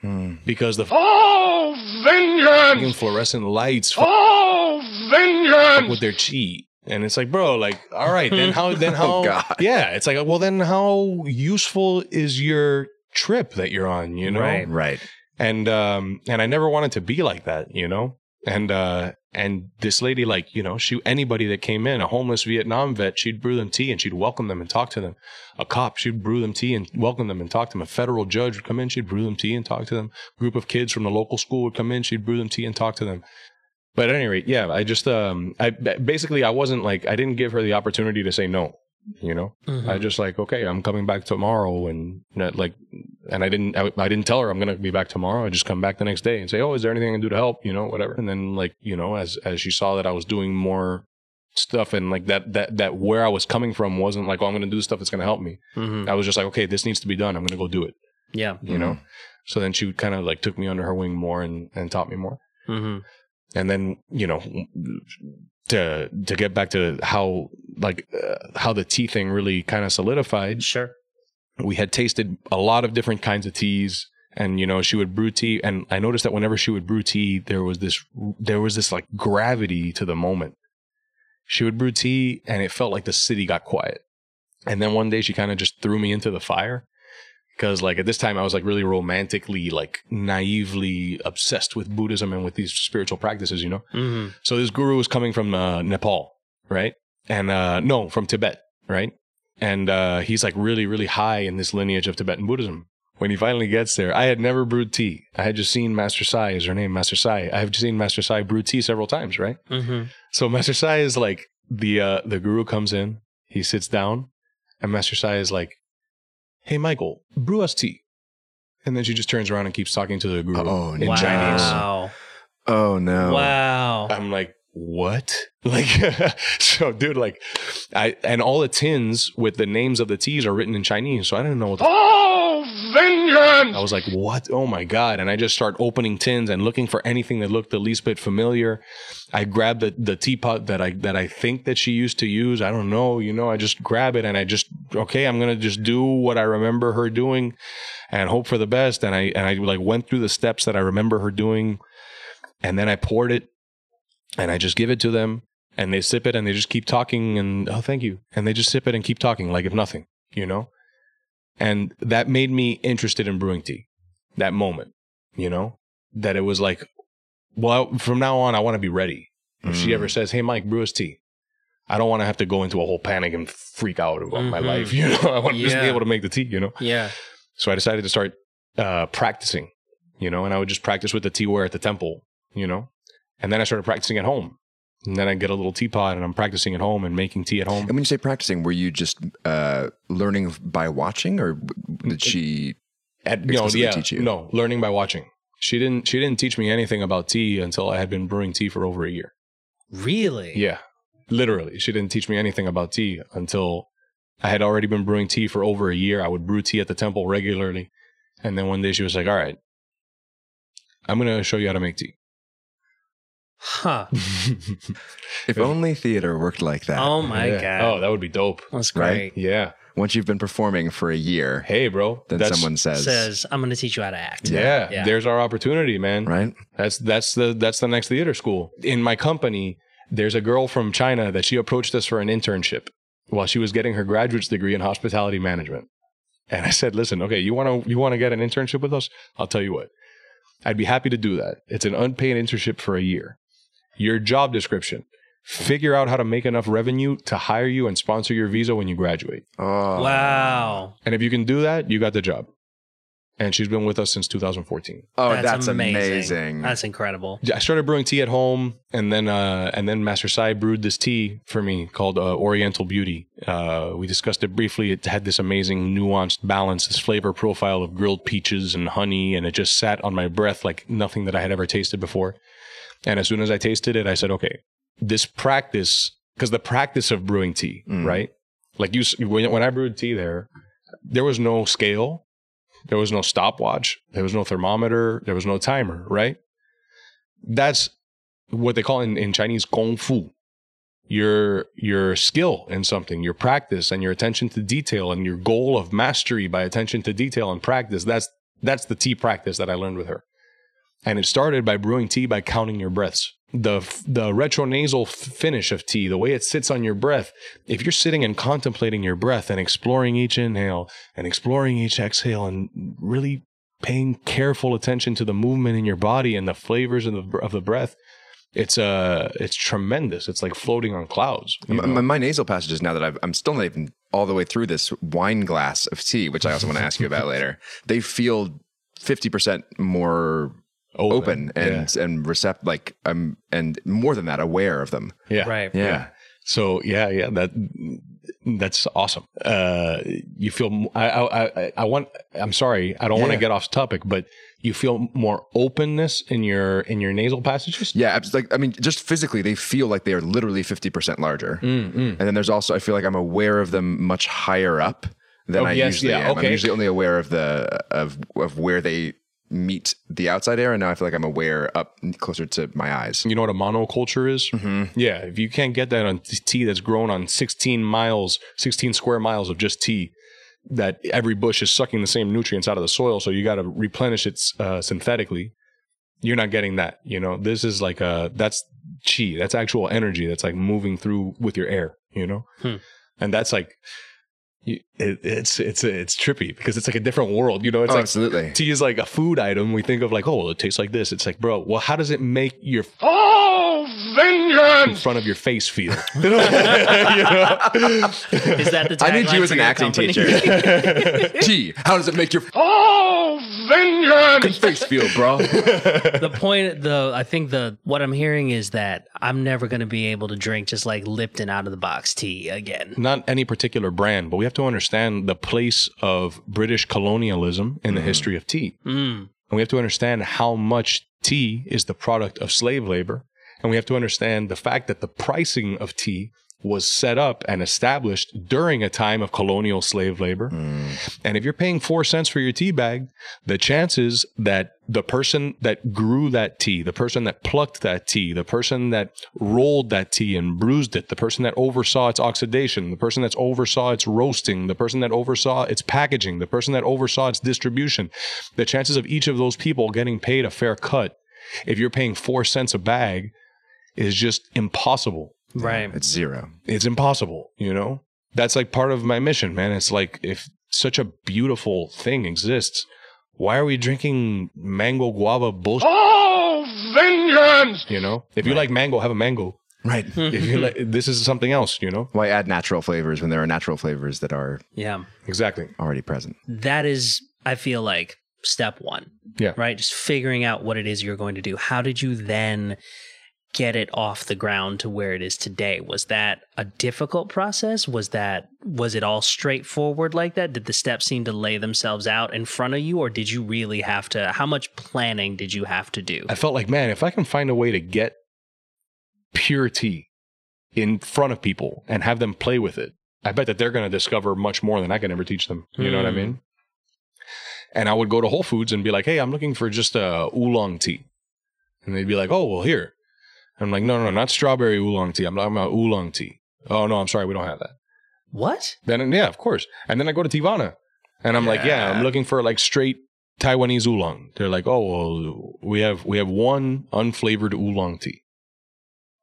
[0.00, 0.34] Hmm.
[0.46, 1.74] because the Oh,
[2.04, 2.96] fucking vengeance!
[2.96, 5.90] fluorescent lights Oh, vengeance!
[5.90, 6.64] with their chi.
[6.86, 9.44] And it's like, bro, like, all right, then how, then how, Oh, God.
[9.60, 14.40] yeah, it's like, well, then how useful is your trip that you're on, you know?
[14.40, 14.68] Right.
[14.68, 15.00] Right.
[15.38, 18.16] And, um, and I never wanted to be like that, you know?
[18.46, 22.44] And, uh, and this lady, like, you know, she, anybody that came in, a homeless
[22.44, 25.16] Vietnam vet, she'd brew them tea and she'd welcome them and talk to them.
[25.58, 27.82] A cop, she'd brew them tea and welcome them and talk to them.
[27.82, 30.10] A federal judge would come in, she'd brew them tea and talk to them.
[30.36, 32.64] A group of kids from the local school would come in, she'd brew them tea
[32.64, 33.22] and talk to them.
[33.94, 37.36] But at any rate, yeah, I just, um, I basically, I wasn't like, I didn't
[37.36, 38.76] give her the opportunity to say no,
[39.20, 39.54] you know?
[39.66, 39.88] Mhm.
[39.88, 42.74] I just like, okay, I'm coming back tomorrow, and not like,
[43.30, 45.44] and I didn't, I, I didn't tell her I'm gonna be back tomorrow.
[45.46, 47.20] I just come back the next day and say, oh, is there anything I can
[47.20, 47.64] do to help?
[47.64, 48.14] You know, whatever.
[48.14, 51.04] And then like, you know, as as she saw that I was doing more
[51.56, 54.52] stuff and like that that that where I was coming from wasn't like, oh, I'm
[54.52, 55.58] gonna do stuff that's gonna help me.
[55.76, 56.08] Mhm.
[56.08, 57.36] I was just like, okay, this needs to be done.
[57.36, 57.94] I'm gonna go do it.
[58.32, 58.58] Yeah.
[58.62, 58.98] You know.
[59.46, 62.08] So then she kind of like took me under her wing more and and taught
[62.10, 62.38] me more.
[62.66, 62.98] hmm
[63.54, 64.40] And then, you know,
[65.68, 69.92] to to get back to how like uh, how the tea thing really kind of
[69.92, 70.90] solidified, Sure.
[71.58, 75.14] we had tasted a lot of different kinds of teas and you know she would
[75.14, 78.04] brew tea and i noticed that whenever she would brew tea there was this
[78.38, 80.54] there was this like gravity to the moment.
[81.46, 84.02] She would brew tea and it felt like the city got quiet.
[84.66, 86.84] And then one day she kind of just threw me into the fire
[87.58, 92.32] because like at this time i was like really romantically like naively obsessed with buddhism
[92.32, 95.82] and with these spiritual practices you know hmm so this guru was coming from uh,
[95.82, 96.32] Nepal,
[96.68, 96.94] right?
[97.28, 99.12] And uh, no, from Tibet, right?
[99.60, 102.86] And uh, he's like really, really high in this lineage of Tibetan Buddhism.
[103.18, 105.24] When he finally gets there, I had never brewed tea.
[105.36, 107.50] I had just seen Master Sai, is her name, Master Sai.
[107.52, 109.56] I have seen Master Sai brew tea several times, right?
[109.68, 111.40] hmm So Master Sai is like
[111.70, 114.28] the uh, the guru comes in, he sits down,
[114.80, 115.72] and Master Sai is like,
[116.68, 118.02] "Hey, Michael, brew us tea."
[118.86, 121.16] And then she just turns around and keeps talking to the guru Oh, in wow.
[121.16, 121.60] Chinese.
[121.60, 122.10] Wow.
[122.66, 123.32] Oh no.
[123.34, 124.08] Wow.
[124.08, 125.34] I'm like, what?
[125.64, 125.86] Like,
[126.60, 127.42] so dude, like,
[127.94, 131.28] I, and all the tins with the names of the teas are written in Chinese.
[131.28, 132.17] So I didn't know what the, Oh,
[133.36, 134.48] I was like, what?
[134.50, 135.20] Oh my God.
[135.20, 138.18] And I just start opening tins and looking for anything that looked the least bit
[138.18, 138.80] familiar.
[139.32, 142.62] I grabbed the, the teapot that I, that I think that she used to use.
[142.62, 145.54] I don't know, you know, I just grab it and I just, okay, I'm going
[145.54, 147.54] to just do what I remember her doing
[148.10, 149.04] and hope for the best.
[149.04, 151.78] And I, and I like went through the steps that I remember her doing.
[152.62, 153.48] And then I poured it
[154.36, 155.42] and I just give it to them
[155.78, 158.52] and they sip it and they just keep talking and oh thank you and they
[158.52, 160.68] just sip it and keep talking like if nothing you know
[161.60, 163.86] and that made me interested in brewing tea
[164.36, 164.92] that moment
[165.36, 165.78] you know
[166.14, 166.88] that it was like
[167.56, 169.30] well from now on i want to be ready
[169.64, 169.94] if she Mm.
[169.94, 171.18] ever says hey mike brew us tea
[171.88, 174.44] i don't want to have to go into a whole panic and freak out about
[174.44, 174.64] my Mhm.
[174.66, 176.72] life you know i want to just be able to make the tea you know
[176.80, 177.10] Yeah.
[177.54, 178.34] so I decided to start
[178.76, 179.70] uh, practicing,
[180.20, 182.22] you know, and I would just practice with the teaware at the temple,
[182.54, 182.90] you know,
[183.40, 184.57] and then I started practicing at home.
[185.06, 187.60] And then I get a little teapot and I'm practicing at home and making tea
[187.60, 187.82] at home.
[187.82, 191.54] And when you say practicing, were you just uh, learning by watching, or
[191.98, 192.74] did she?
[193.24, 194.20] At, you yeah, teach you?
[194.20, 195.26] no, learning by watching.
[195.60, 196.08] She didn't.
[196.08, 199.04] She didn't teach me anything about tea until I had been brewing tea for over
[199.04, 199.34] a year.
[199.90, 200.56] Really?
[200.56, 200.78] Yeah,
[201.30, 203.88] literally, she didn't teach me anything about tea until
[204.42, 206.22] I had already been brewing tea for over a year.
[206.22, 207.90] I would brew tea at the temple regularly,
[208.42, 209.58] and then one day she was like, "All right,
[211.06, 212.14] I'm gonna show you how to make tea."
[213.60, 214.06] Huh.
[215.46, 216.98] If only theater worked like that.
[216.98, 217.60] Oh my Yeah.
[217.60, 217.84] god.
[217.84, 218.62] Oh, that would be dope.
[218.72, 219.32] That's Right?
[219.34, 219.36] great.
[219.36, 219.72] Yeah.
[219.96, 222.22] Once you've been performing for a year, Hey, bro.
[222.28, 224.48] then someone says, Says, I'm going to teach you how to act.
[224.48, 225.04] yeah, Yeah.
[225.04, 226.24] There's our opportunity, man.
[226.26, 226.54] right?
[226.76, 228.70] That's that's the that's the next theater school.
[228.82, 229.78] In my company,
[230.10, 232.88] there's a girl from China that she approached us for an internship
[233.28, 235.88] while she was getting her graduate's degree in hospitality management.
[236.48, 238.94] And I said, "Listen, okay, you want to you want to get an internship with
[238.94, 239.10] us?
[239.36, 239.88] I'll tell you what.
[240.64, 241.56] I'd be happy to do that.
[241.68, 243.38] It's an unpaid internship for a year.
[243.98, 245.04] Your job description:
[245.42, 248.88] figure out how to make enough revenue to hire you and sponsor your visa when
[248.88, 249.44] you graduate.
[249.58, 250.94] Oh, Wow.
[251.04, 252.46] And if you can do that, you got the job."
[253.40, 255.04] And she's been with us since 2014.
[255.16, 256.60] Oh, that's, amazing.
[256.60, 257.38] That's incredible.
[257.54, 260.98] I started brewing tea at home, and then uh, and then Master Sai brewed this
[260.98, 263.28] tea for me called uh, Oriental Beauty.
[263.46, 264.90] Uh, we discussed it briefly.
[264.90, 269.46] It had this amazing nuanced balance, this flavor profile of grilled peaches and honey, and
[269.46, 272.34] it just sat on my breath like nothing that I had ever tasted before.
[273.06, 274.58] And as soon as I tasted it, I said, "Okay,
[275.00, 278.04] this practice, because the practice of brewing tea, Mm.
[278.04, 278.30] right?
[278.78, 280.48] Like you, when, when I brewed tea there,
[281.02, 282.26] there was no scale,
[282.86, 286.36] there was no stopwatch, there was no thermometer, there was no timer, right?
[287.42, 287.90] That's
[288.50, 290.32] what they call in, in Chinese kung fu.
[291.10, 295.78] Your your skill in something, your practice and your attention to detail and your goal
[295.78, 298.04] of mastery by attention to detail and practice.
[298.04, 298.28] That's
[298.62, 300.24] that's the tea practice that I learned with her.
[301.04, 303.32] And it started by brewing tea by counting your breaths.
[303.52, 307.32] The the retronasal finish of tea, the way it sits on your breath.
[307.66, 312.44] If you're sitting and contemplating your breath and exploring each inhale and exploring each exhale
[312.44, 312.68] and
[313.00, 313.44] really
[313.80, 317.52] paying careful attention to the movement in your body and the flavors of the of
[317.52, 317.96] the breath,
[318.52, 320.28] it's uh it's tremendous.
[320.28, 321.56] It's like floating on clouds.
[321.68, 324.66] My, my, nasal passages now that I've, I'm still not even all the way through
[324.66, 327.58] this wine glass of tea, which I also want to ask you about later.
[327.86, 328.58] They feel
[329.00, 330.52] 50% more
[330.98, 335.12] open, and and recept like um and more than that aware of them.
[335.28, 335.36] yeah.
[335.38, 335.48] yeah.
[335.48, 335.74] Right.
[335.74, 336.08] Yeah.
[336.44, 337.50] So yeah, yeah, that
[338.58, 339.24] that's awesome.
[339.44, 339.98] Uh,
[340.36, 342.08] you feel I I I want.
[342.34, 344.26] I'm sorry, I don't want to get off topic, but
[344.60, 347.94] you feel more openness in your in your nasal passages.
[347.94, 351.18] Yeah, it's like I mean, just physically, they feel like they are literally fifty percent
[351.18, 351.58] larger.
[351.62, 352.10] Mm, mm.
[352.18, 355.06] And then there's also I feel like I'm aware of them much higher up
[355.46, 356.38] than Oh, I yes, usually yeah, am.
[356.38, 359.14] I'm usually only aware of the of of where they
[359.50, 362.92] meet the outside air, and now I feel like I'm aware up closer to my
[362.94, 363.24] eyes.
[363.24, 364.50] You know what a monoculture is?
[364.52, 364.98] Mm-hmm.
[364.98, 368.92] Yeah, if you can't get that on t- tea that's grown on 16 miles, 16
[368.92, 370.12] square miles of just tea,
[370.70, 373.54] that every bush is sucking the same nutrients out of the soil, so you got
[373.54, 375.52] to replenish it uh, synthetically.
[376.20, 376.98] You're not getting that.
[377.04, 378.62] You know, this is like a that's
[379.06, 379.36] chi.
[379.38, 381.94] That's actual energy that's like moving through with your air.
[382.10, 382.76] You know, Hmm.
[383.20, 383.70] and that's like.
[384.68, 387.84] You- It, it's it's it's trippy because it's like a different world, you know.
[387.84, 388.50] It's oh, like absolutely.
[388.52, 389.72] tea is like a food item.
[389.72, 391.12] We think of like, oh, well, it tastes like this.
[391.12, 395.36] It's like, bro, well, how does it make your Oh, vengeance in front of your
[395.36, 395.92] face feel?
[396.18, 397.58] You know?
[398.62, 400.08] Is that the I need you as an acting company?
[400.12, 401.28] teacher.
[401.42, 401.72] T.
[401.76, 402.97] How does it make your Oh,
[403.68, 404.58] vengeance!
[404.58, 405.38] face feel, bro?
[405.38, 409.86] the point the I think the what I'm hearing is that I'm never going to
[409.86, 412.94] be able to drink just like Lipton out of the box tea again.
[412.96, 417.94] Not any particular brand, but we have to understand the place of British colonialism in
[417.94, 418.76] the history of tea.
[418.84, 419.28] Mm.
[419.50, 423.24] And we have to understand how much tea is the product of slave labor.
[423.60, 426.30] And we have to understand the fact that the pricing of tea
[426.62, 430.50] was set up and established during a time of colonial slave labor.
[430.50, 431.18] Mm.
[431.24, 433.08] And if you're paying four cents for your tea bag,
[433.46, 438.32] the chances that the person that grew that tea, the person that plucked that tea,
[438.32, 442.90] the person that rolled that tea and bruised it, the person that oversaw its oxidation,
[442.90, 446.82] the person that oversaw its roasting, the person that oversaw its packaging, the person that
[446.82, 448.10] oversaw its distribution,
[448.56, 451.18] the chances of each of those people getting paid a fair cut,
[451.66, 453.30] if you're paying four cents a bag,
[453.94, 455.90] is just impossible Right.
[455.94, 456.50] It's zero.
[456.66, 458.00] it's impossible, you know?
[458.34, 459.72] That's like part of my mission, man.
[459.72, 462.86] It's like if such a beautiful thing exists,
[463.32, 467.86] why are we drinking mango guava bullshit, Oh, vengeance!
[467.88, 468.24] you know?
[468.36, 469.58] If you like mango, have a mango.
[469.84, 470.04] Right.
[470.16, 472.08] If you like this is something else, you know?
[472.12, 475.04] Why add natural flavors when there are natural flavors that are Yeah.
[475.26, 475.68] Exactly.
[475.80, 476.36] already present?
[476.46, 479.10] That is I feel like step 1.
[479.38, 479.54] Yeah.
[479.56, 479.76] Right?
[479.78, 481.56] Just figuring out what it is you're going to do.
[481.56, 482.76] How did you then
[483.54, 485.80] get it off the ground to where it is today?
[485.80, 487.88] Was that a difficult process?
[487.88, 490.52] Was that was it all straightforward like that?
[490.52, 493.42] Did the steps seem to lay themselves out in front of you or did you
[493.42, 496.24] really have to how much planning did you have to do?
[496.28, 498.16] I felt like, man, if I can find a way to get
[499.34, 500.10] purity
[500.74, 502.92] in front of people and have them play with it,
[503.24, 505.66] I bet that they're going to discover much more than I can ever teach them.
[505.76, 506.16] You know what I Hmm.
[506.16, 506.40] mean?
[507.74, 509.94] And I would go to Whole Foods and be like, hey, I'm looking for just
[509.94, 511.04] a oolong tea.
[511.84, 512.94] And they'd be like, oh, well, here.
[513.60, 515.24] I'm like, no, no, no, not strawberry oolong tea.
[515.24, 516.40] I'm talking about oolong tea.
[516.70, 517.70] Oh, no, I'm sorry, we don't have that.
[518.30, 518.76] What?
[518.84, 519.66] Then, yeah, of course.
[519.88, 520.74] And then I go to Teavana
[521.24, 522.98] and I'm like, yeah, I'm looking for like straight
[523.40, 524.30] Taiwanese oolong.
[524.36, 528.22] They're like, oh, well, we have, we have one unflavored oolong tea.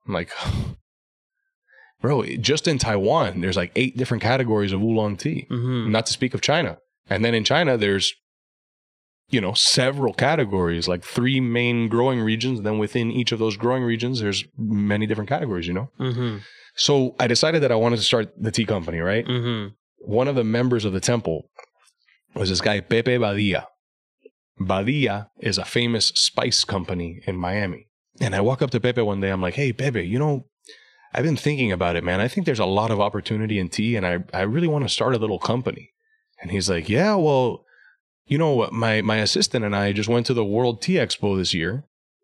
[0.08, 0.32] I'm like,
[2.02, 5.90] bro, just in Taiwan, there's like eight different categories of oolong tea, Mhm.
[5.90, 6.78] not to speak of China.
[7.10, 8.14] And then in China, there's,
[9.30, 12.62] you know, several categories, like three main growing regions.
[12.62, 15.90] Then within each of those growing regions, there's many different categories, you know?
[16.00, 16.42] Mhm.
[16.76, 19.26] So I decided that I wanted to start the tea company, right?
[19.26, 19.74] Mhm.
[20.08, 21.50] one of the members of the temple
[22.36, 23.66] was this guy Pepe Badia.
[24.60, 27.88] Badia is a famous spice company in Miami.
[28.22, 29.30] And I walk up to Pepe one day.
[29.32, 30.46] I'm like, "Hey, Pepe, you know,
[31.14, 32.22] I've been thinking about it, man.
[32.22, 34.90] I think there's a lot of opportunity in tea, and I I really want to
[34.90, 35.92] start a little company."
[36.42, 37.66] And he's like, "Yeah, well,
[38.28, 38.74] you know, what?
[38.74, 41.84] my my assistant and I just went to the World Tea Expo this year,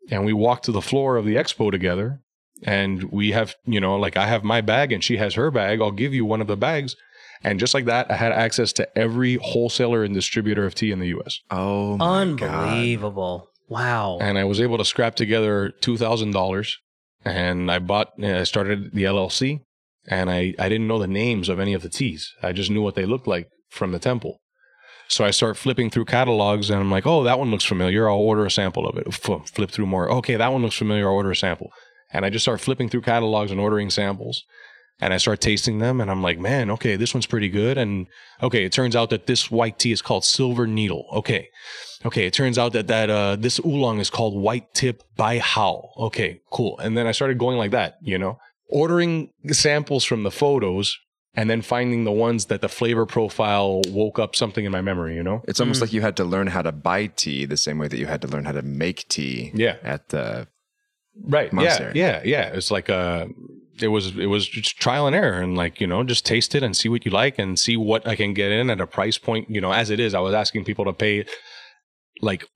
[0.10, 2.22] and we walked to the floor of the expo together."
[2.64, 5.82] And we have, you know, like I have my bag and she has her bag.
[5.82, 6.96] I'll give you one of the bags.
[7.44, 11.00] And just like that, I had access to every wholesaler and distributor of tea in
[11.00, 11.40] the US.
[11.50, 12.70] Oh my god.
[12.70, 13.50] Unbelievable.
[13.68, 14.20] Wow.
[14.22, 16.74] And I was able to scrap together $2,000
[17.24, 19.62] and I bought, uh, I started the LLC
[20.06, 22.34] and I, I didn't know the names of any of the teas.
[22.44, 24.41] I just knew what they looked like from the temple.
[25.12, 28.10] So I start flipping through catalogs and I'm like, oh, that one looks familiar.
[28.10, 29.08] I'll order a sample of it.
[29.08, 30.10] F- Flip through more.
[30.10, 31.10] Okay, that one looks familiar.
[31.10, 31.70] I'll order a sample.
[32.14, 34.46] And I just start flipping through catalogs and ordering samples.
[35.02, 37.78] And I start tasting them and I'm like, man, okay, this one's pretty good.
[37.78, 38.08] And
[38.42, 41.06] okay, it turns out that this white tea is called Silver Needle.
[41.12, 41.50] Okay.
[42.06, 45.90] Okay, it turns out that that uh, this oolong is called White Tip Bai Hao.
[45.98, 46.80] Okay, cool.
[46.80, 48.38] And then I started going like that, you know,
[48.70, 50.98] ordering samples from the photos
[51.34, 55.16] and then finding the ones that the flavor profile woke up something in my memory,
[55.16, 55.44] you know?
[55.48, 55.84] It's almost mm.
[55.84, 58.22] like you had to learn how to buy tea the same way that you had
[58.22, 59.52] to learn how to make tea.
[59.54, 59.78] Yeah.
[59.84, 60.48] At the
[61.24, 61.52] Right.
[61.52, 61.94] Monastery.
[61.96, 62.22] Yeah.
[62.24, 62.50] Yeah.
[62.50, 62.56] Yeah.
[62.56, 63.30] It's like a
[63.82, 66.64] it was it was just trial and error and like, you know, just taste it
[66.64, 69.18] and see what you like and see what I can get in at a price
[69.18, 70.14] point, you know, as it is.
[70.14, 71.26] I was asking people to pay
[72.22, 72.48] like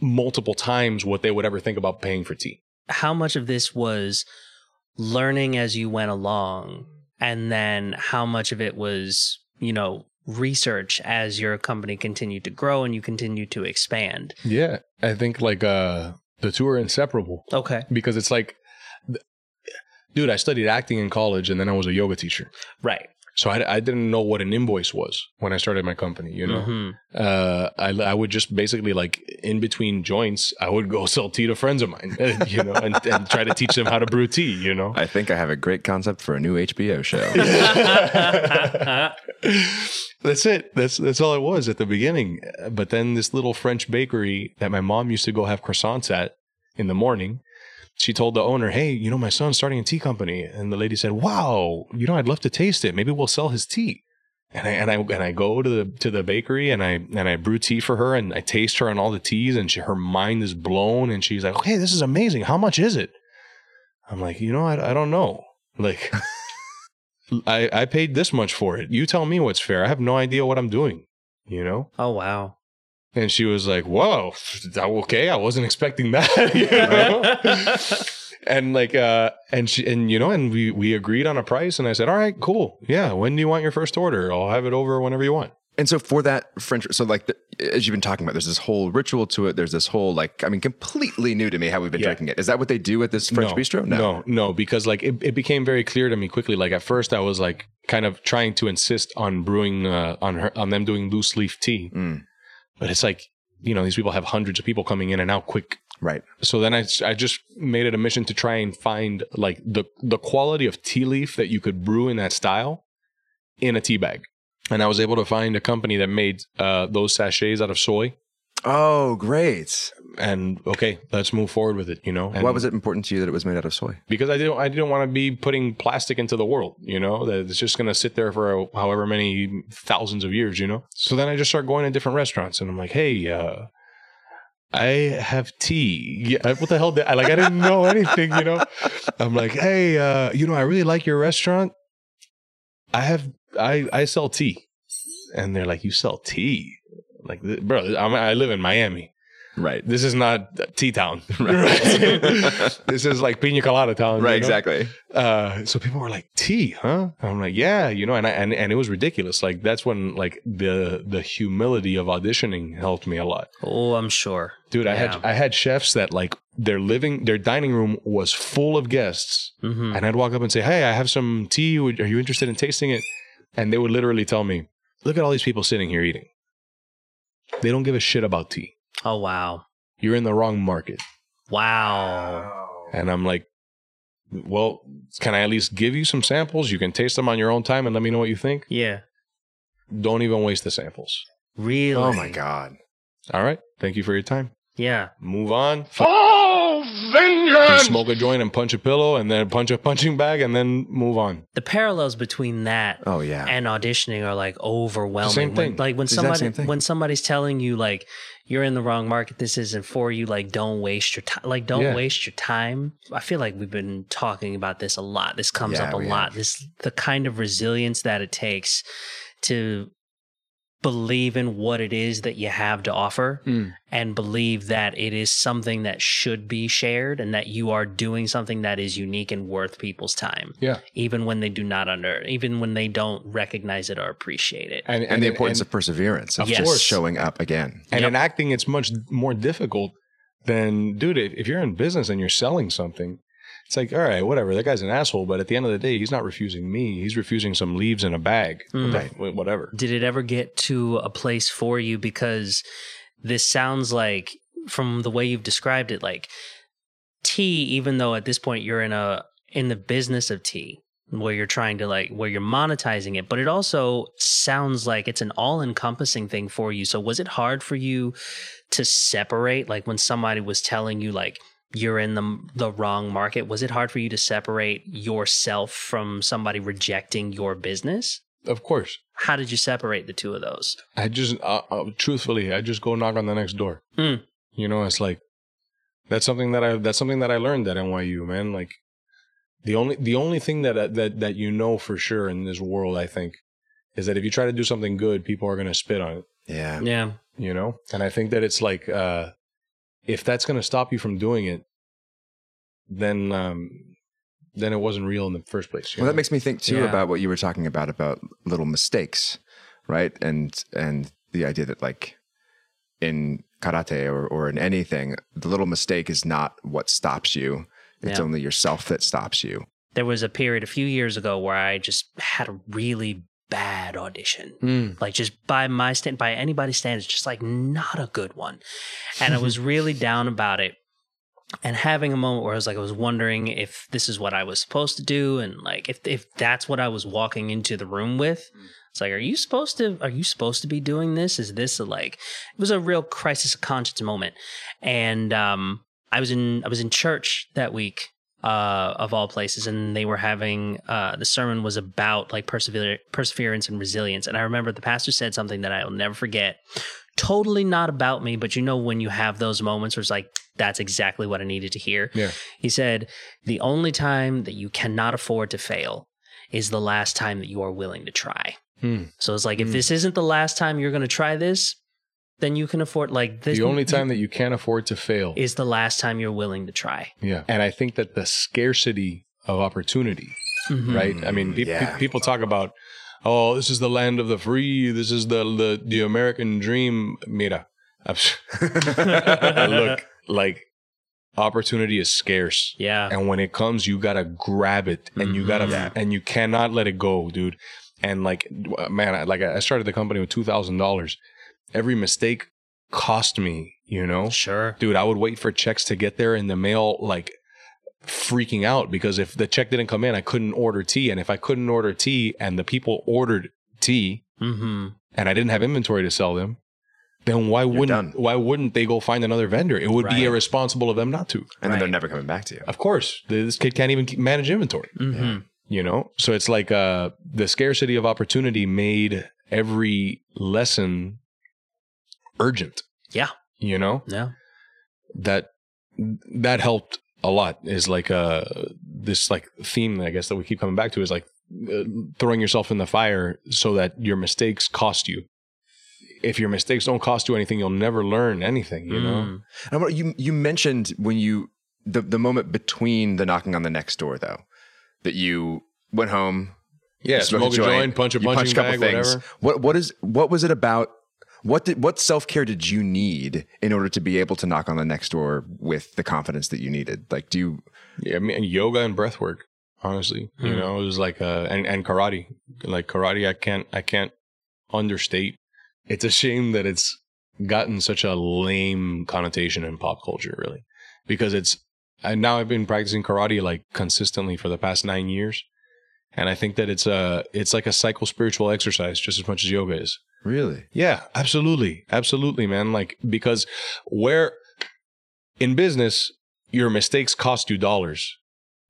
[0.00, 2.62] multiple times what they would ever think about paying for tea.
[2.88, 4.24] How much of this was
[4.96, 6.86] learning as you went along,
[7.20, 12.50] and then how much of it was, you know, research as your company continued to
[12.50, 14.34] grow and you continued to expand?
[14.44, 17.82] Yeah, I think like uh the two are inseparable Okay.
[17.92, 18.56] because it's like,
[19.06, 19.20] th-
[20.14, 22.50] dude, I studied acting in college and then I was a yoga teacher.
[22.82, 23.08] Right.
[23.40, 26.30] So I, I didn't know what an invoice was when I started my company.
[26.40, 26.88] You know, Mhm.
[27.14, 29.14] uh, I I would just basically like
[29.50, 32.10] in between joints, I would go sell tea to friends of mine,
[32.54, 34.52] you know, and, and try to teach them how to brew tea.
[34.68, 37.24] You know, I think I have a great concept for a new HBO show.
[40.22, 40.74] that's it.
[40.74, 42.40] That's that's all it was at the beginning.
[42.70, 46.36] But then this little French bakery that my mom used to go have croissants at
[46.76, 47.40] in the morning.
[48.00, 50.78] She told the owner, "Hey, you know, my son's starting a tea company," and the
[50.78, 52.94] lady said, "Wow, you know, I'd love to taste it.
[52.94, 54.04] Maybe we'll sell his tea."
[54.52, 57.28] And I and I and I go to the to the bakery and I and
[57.28, 59.80] I brew tea for her and I taste her on all the teas and she,
[59.80, 62.44] her mind is blown and she's like, "Hey, this is amazing.
[62.44, 63.12] How much is it?"
[64.10, 65.44] I'm like, "You know, I I don't know.
[65.76, 66.10] Like,
[67.46, 68.90] I I paid this much for it.
[68.90, 69.84] You tell me what's fair.
[69.84, 71.04] I have no idea what I'm doing."
[71.46, 71.90] You know.
[71.98, 72.56] Oh wow.
[73.14, 74.32] And she was like, "Whoa,
[74.74, 78.04] that okay, I wasn't expecting that." you know?
[78.46, 81.78] and like, uh, and she, and you know, and we we agreed on a price,
[81.78, 83.12] and I said, "All right, cool, yeah.
[83.12, 84.32] When do you want your first order?
[84.32, 87.34] I'll have it over whenever you want." and so for that French, so like the,
[87.72, 89.56] as you've been talking about, there's this whole ritual to it.
[89.56, 92.08] There's this whole like, I mean, completely new to me how we've been Yeah.
[92.08, 92.38] drinking it.
[92.38, 93.86] Is that what they do at this French no, bistro?
[93.86, 96.54] no, no, because like it, it became very clear to me quickly.
[96.54, 100.34] Like at first, I was like kind of trying to insist on brewing uh, on
[100.36, 102.24] her on them doing loose leaf tea, Mm.
[102.80, 103.30] But it's like
[103.62, 105.78] you know these people have hundreds of people coming in and out quick.
[106.02, 106.22] Right.
[106.40, 109.84] so then I, I just made it a mission to try and find like the
[110.02, 112.84] the quality of tea leaf that you could brew in that style
[113.58, 114.24] in a tea bag.
[114.70, 117.78] And i was able to find a company that made uh, those sachets out of
[117.78, 118.14] soy
[118.64, 119.92] Oh, great.
[120.18, 123.14] and okay let's move forward with it you know and Why was it important to
[123.14, 123.96] you that it was made out of soy?
[124.08, 127.24] because i didn't i didn't want to be putting plastic into the world you know
[127.26, 130.82] that it's just going to sit there for however many thousands of years you know
[130.94, 133.66] so then i just start going to different restaurants and i'm like hey uh
[134.72, 136.22] I have tea.
[136.28, 136.92] Yeah, what the hell?
[136.92, 138.62] Did, I like I didn't know anything, you know.
[139.18, 141.72] I'm like, hey, uh, you know, I really like your restaurant.
[142.94, 144.68] I have, I, I sell tea,
[145.34, 146.76] and they're like, you sell tea,
[147.30, 147.78] like, th- bro.
[147.96, 149.06] I'm, I live in Miami.
[149.56, 149.82] Right.
[149.86, 150.38] This is not
[150.76, 151.22] Tea Town.
[151.40, 152.78] Right.
[152.86, 154.22] this is like Pina Colada Town.
[154.22, 154.46] Right, you know?
[154.46, 154.88] exactly.
[155.12, 158.54] Uh, so people were like, "Tea, huh?" I'm like, "Yeah," you know, and I, and
[158.54, 159.42] and it was ridiculous.
[159.42, 164.08] Like that's when like the the humility of auditioning helped me a lot, Oh, I'm
[164.08, 164.52] sure.
[164.70, 164.86] dude.
[164.86, 168.88] I had I had chefs that like their living their dining room was full of
[168.88, 171.76] guests, hmm and I'd walk up and say, "Hey, I have some tea.
[171.78, 173.02] Are you interested in tasting it?"
[173.56, 174.68] And they would literally tell me,
[175.04, 176.26] "Look at all these people sitting here eating.
[177.62, 178.74] They don't give a shit about tea.
[179.04, 179.64] Oh wow.
[180.00, 181.00] You're in the wrong market."
[181.50, 182.86] Wow.
[182.92, 183.46] And I'm like,
[184.32, 184.80] well,
[185.20, 186.70] can I at least give you some samples?
[186.70, 188.66] You can taste them on your own time and let me know what you think.
[188.68, 189.00] Yeah.
[190.00, 191.20] Don't even waste the samples.
[191.56, 191.94] Really?
[192.00, 192.76] Oh my God.
[193.32, 193.58] All right.
[193.80, 194.52] Thank you for your time.
[194.76, 195.08] Yeah.
[195.20, 195.80] Move on.
[195.80, 196.00] Oh, F-
[197.12, 197.82] vengeance!
[197.84, 200.86] smoke a joint and punch a pillow and then punch a punching bag and then
[200.88, 201.44] move on.
[201.54, 203.46] The parallels between that Oh yeah.
[203.48, 205.32] and auditioning are like overwhelming.
[205.34, 205.76] Same When- thing.
[205.76, 208.06] like when It's the exact somebody when somebody's telling you like
[208.44, 210.26] you're in the wrong market, this isn't for you.
[210.26, 211.42] Like don't waste your time.
[211.48, 211.94] Like don't Yeah.
[211.94, 212.94] waste your time.
[213.12, 215.36] I feel like we've been talking about this a lot.
[215.36, 216.24] This comes Yeah, up a lot.
[216.30, 216.34] have.
[216.34, 218.82] This the kind of resilience that it takes
[219.42, 219.90] to
[220.82, 223.74] believe in what it is that you have to offer Mm.
[223.92, 228.26] and believe that it is something that should be shared and that you are doing
[228.26, 230.78] something that is unique and worth people's time Yeah.
[230.94, 234.84] even when they do not under even when they don't recognize it or appreciate it
[234.86, 236.64] And, and the importance of perseverance, of Yes.
[236.64, 237.82] course, showing up again.
[237.92, 238.08] And Yep.
[238.08, 239.92] in acting, it's much more difficult
[240.46, 243.18] than, dude, if if you're in business and you're selling something,
[243.70, 244.52] it's like, all right, whatever.
[244.52, 247.00] That guy's an asshole, but at the end of the day, he's not refusing me.
[247.00, 248.64] He's refusing some leaves in a bag.
[248.74, 248.92] Mm.
[248.92, 249.72] What the- Whatever.
[249.76, 252.64] did it ever get to a place for you because
[253.22, 254.32] this sounds like
[254.66, 256.28] from the way you've described it like
[257.22, 260.80] tea even though at this point you're in a in the business of tea
[261.10, 265.20] where you're trying to like where you're monetizing it but it also sounds like it's
[265.20, 268.12] an all-encompassing thing for you so was it hard for you
[268.70, 271.38] to separate like when somebody was telling you like
[271.74, 276.20] you're in the the wrong market was it hard for you to separate yourself from
[276.22, 278.98] somebody rejecting your business Of course.
[279.14, 280.76] how did you separate the two of those?
[280.96, 283.82] I just, uh, uh, truthfully, I just go knock on the next door.
[283.98, 284.22] Mm.
[284.52, 285.20] You know, it's like
[286.08, 288.52] that's something that I that's something that I learned at NYU, man.
[288.52, 288.72] Like
[289.62, 292.96] the only the only thing that that that you know for sure in this world,
[292.98, 293.34] I think,
[293.94, 296.24] is that if you try to do something good, people are gonna spit on it.
[296.46, 296.80] Yeah.
[296.80, 297.12] Yeah.
[297.38, 299.30] You know, and I think that it's like uh,
[300.04, 301.64] if that's gonna stop you from doing it,
[302.88, 303.70] then um,
[304.54, 305.96] then it wasn't real in the first place.
[305.96, 306.88] you Well, that makes me think too Yeah.
[306.88, 309.38] about what you were talking about about little mistakes,
[309.88, 310.12] right?
[310.20, 312.16] And and the idea that like
[313.00, 317.66] in karate or or in anything, the little mistake is not what stops you.
[318.02, 318.24] It's Yeah.
[318.24, 319.66] only yourself that stops you.
[319.94, 323.96] There was a period a few years ago where I just had a really bad
[323.96, 324.54] audition.
[324.62, 325.00] Mm.
[325.00, 328.60] Like just by my stand, by anybody's standards, just like not a good one.
[329.20, 330.76] And I was really down about it.
[331.64, 334.32] And having a moment where I was like, I was wondering if this is what
[334.32, 337.76] I was supposed to do, and like if if that's what I was walking into
[337.76, 338.48] the room with.
[338.92, 339.98] It's like, are you supposed to?
[340.00, 341.40] Are you supposed to be doing this?
[341.40, 342.14] Is this a like?
[342.14, 344.34] It was a real crisis of conscience moment,
[344.80, 345.80] and um,
[346.12, 348.10] I was in I was in church that week,
[348.42, 352.98] uh, of all places, and they were having uh, the sermon was about like persever-
[353.12, 354.26] perseverance and resilience.
[354.26, 356.56] And I remember the pastor said something that I will never forget.
[357.16, 360.34] Totally not about me, but you know when you have those moments where it's like
[360.56, 362.10] that's exactly what I needed to hear.
[362.14, 362.30] Yeah.
[362.58, 363.08] He said
[363.44, 366.08] the only time that you cannot afford to fail
[366.50, 368.56] is the last time that you are willing to try.
[368.80, 369.04] Hmm.
[369.18, 369.72] So it's like if Hmm.
[369.72, 371.76] this isn't the last time you're going to try this,
[372.40, 373.58] then you can afford like this.
[373.58, 375.32] The only time that you can't afford to fail.
[375.36, 377.12] is the last time you're willing to try.
[377.20, 377.42] Yeah.
[377.48, 380.28] And I think that the scarcity of opportunity,
[380.68, 380.94] Mhm.
[380.94, 381.16] right?
[381.24, 382.72] I mean, pe- pe- people talk about,
[383.24, 384.90] oh, this is the land of the free.
[384.90, 387.16] This is the the, the American dream.
[387.26, 387.66] Mira,
[388.60, 390.62] look, like
[391.36, 392.74] opportunity is scarce.
[392.78, 393.08] Yeah.
[393.10, 395.70] And when it comes, you gotta grab it, and you gotta, Mhm.
[395.70, 395.90] Yeah.
[395.94, 397.56] and you cannot let it go, dude.
[398.02, 398.46] And like,
[398.90, 401.16] man, I- like I started the company with two thousand dollars.
[401.72, 402.46] Every mistake
[402.90, 404.76] cost me, you know, Sure.
[404.80, 404.96] dude.
[404.96, 407.32] I would wait for checks to get there in the mail, like
[408.06, 411.28] freaking out because if the check didn't come in, I couldn't order tea, and if
[411.30, 413.50] I couldn't order tea, and the people ordered
[413.80, 414.88] tea, Mm-hmm.
[415.14, 416.56] and I didn't have inventory to sell them.
[417.26, 418.12] Then why wouldn't done.
[418.16, 419.78] why wouldn't they go find another vendor?
[419.78, 420.16] It would Right.
[420.16, 421.44] be irresponsible of them not to.
[421.60, 422.62] And then they're never coming back to you.
[422.66, 424.88] Of course, this kid can't even manage inventory.
[424.98, 425.40] Mm-hmm.
[425.68, 431.18] You know, so it's like uh, the scarcity of opportunity made every lesson
[432.40, 432.82] urgent.
[433.12, 433.28] Yeah.
[433.58, 434.30] You know Yeah.
[435.14, 435.50] that
[436.34, 437.58] that helped a lot.
[437.64, 438.44] Is like uh
[438.82, 441.26] this like theme I guess that we keep coming back to is like
[441.70, 441.84] uh,
[442.18, 445.24] throwing yourself in the fire so that your mistakes cost you.
[446.22, 448.86] If your mistakes don't cost you anything, you'll never learn anything.
[448.86, 449.22] You know.
[449.26, 449.40] Mm.
[449.72, 451.50] And I you you mentioned when you
[451.84, 454.40] the the moment between the knocking on the next door though
[455.02, 455.62] that you
[455.92, 456.54] went home
[457.02, 459.06] Yeah, smoke a joint, punch a punching punched a couple bag, things.
[459.16, 459.24] whatever.
[459.40, 460.88] What what is what was it about?
[461.42, 464.68] What did what self care did you need in order to be able to knock
[464.68, 467.06] on the next door with the confidence that you needed?
[467.10, 467.62] Like, do you?
[468.00, 469.46] Yeah, I mean, yoga and breath work.
[469.82, 470.58] Honestly, you Hmm.
[470.58, 472.26] know, it was like uh, and and karate,
[472.64, 473.26] like karate.
[473.26, 474.12] I can't I can't
[474.72, 475.36] understate.
[475.86, 476.98] It's a shame that it's
[477.46, 480.64] gotten such a lame connotation in pop culture, really,
[481.06, 481.58] because it's.
[482.02, 485.42] And now I've been practicing karate like consistently for the past nine years,
[486.12, 489.44] and I think that it's a it's like a psycho spiritual exercise just as much
[489.44, 489.98] as yoga is.
[490.24, 490.64] Really?
[490.72, 491.84] Yeah, absolutely.
[491.90, 492.72] Absolutely, man.
[492.72, 493.46] Like, because
[493.86, 494.32] where
[495.38, 496.12] in business,
[496.50, 498.16] your mistakes cost you dollars.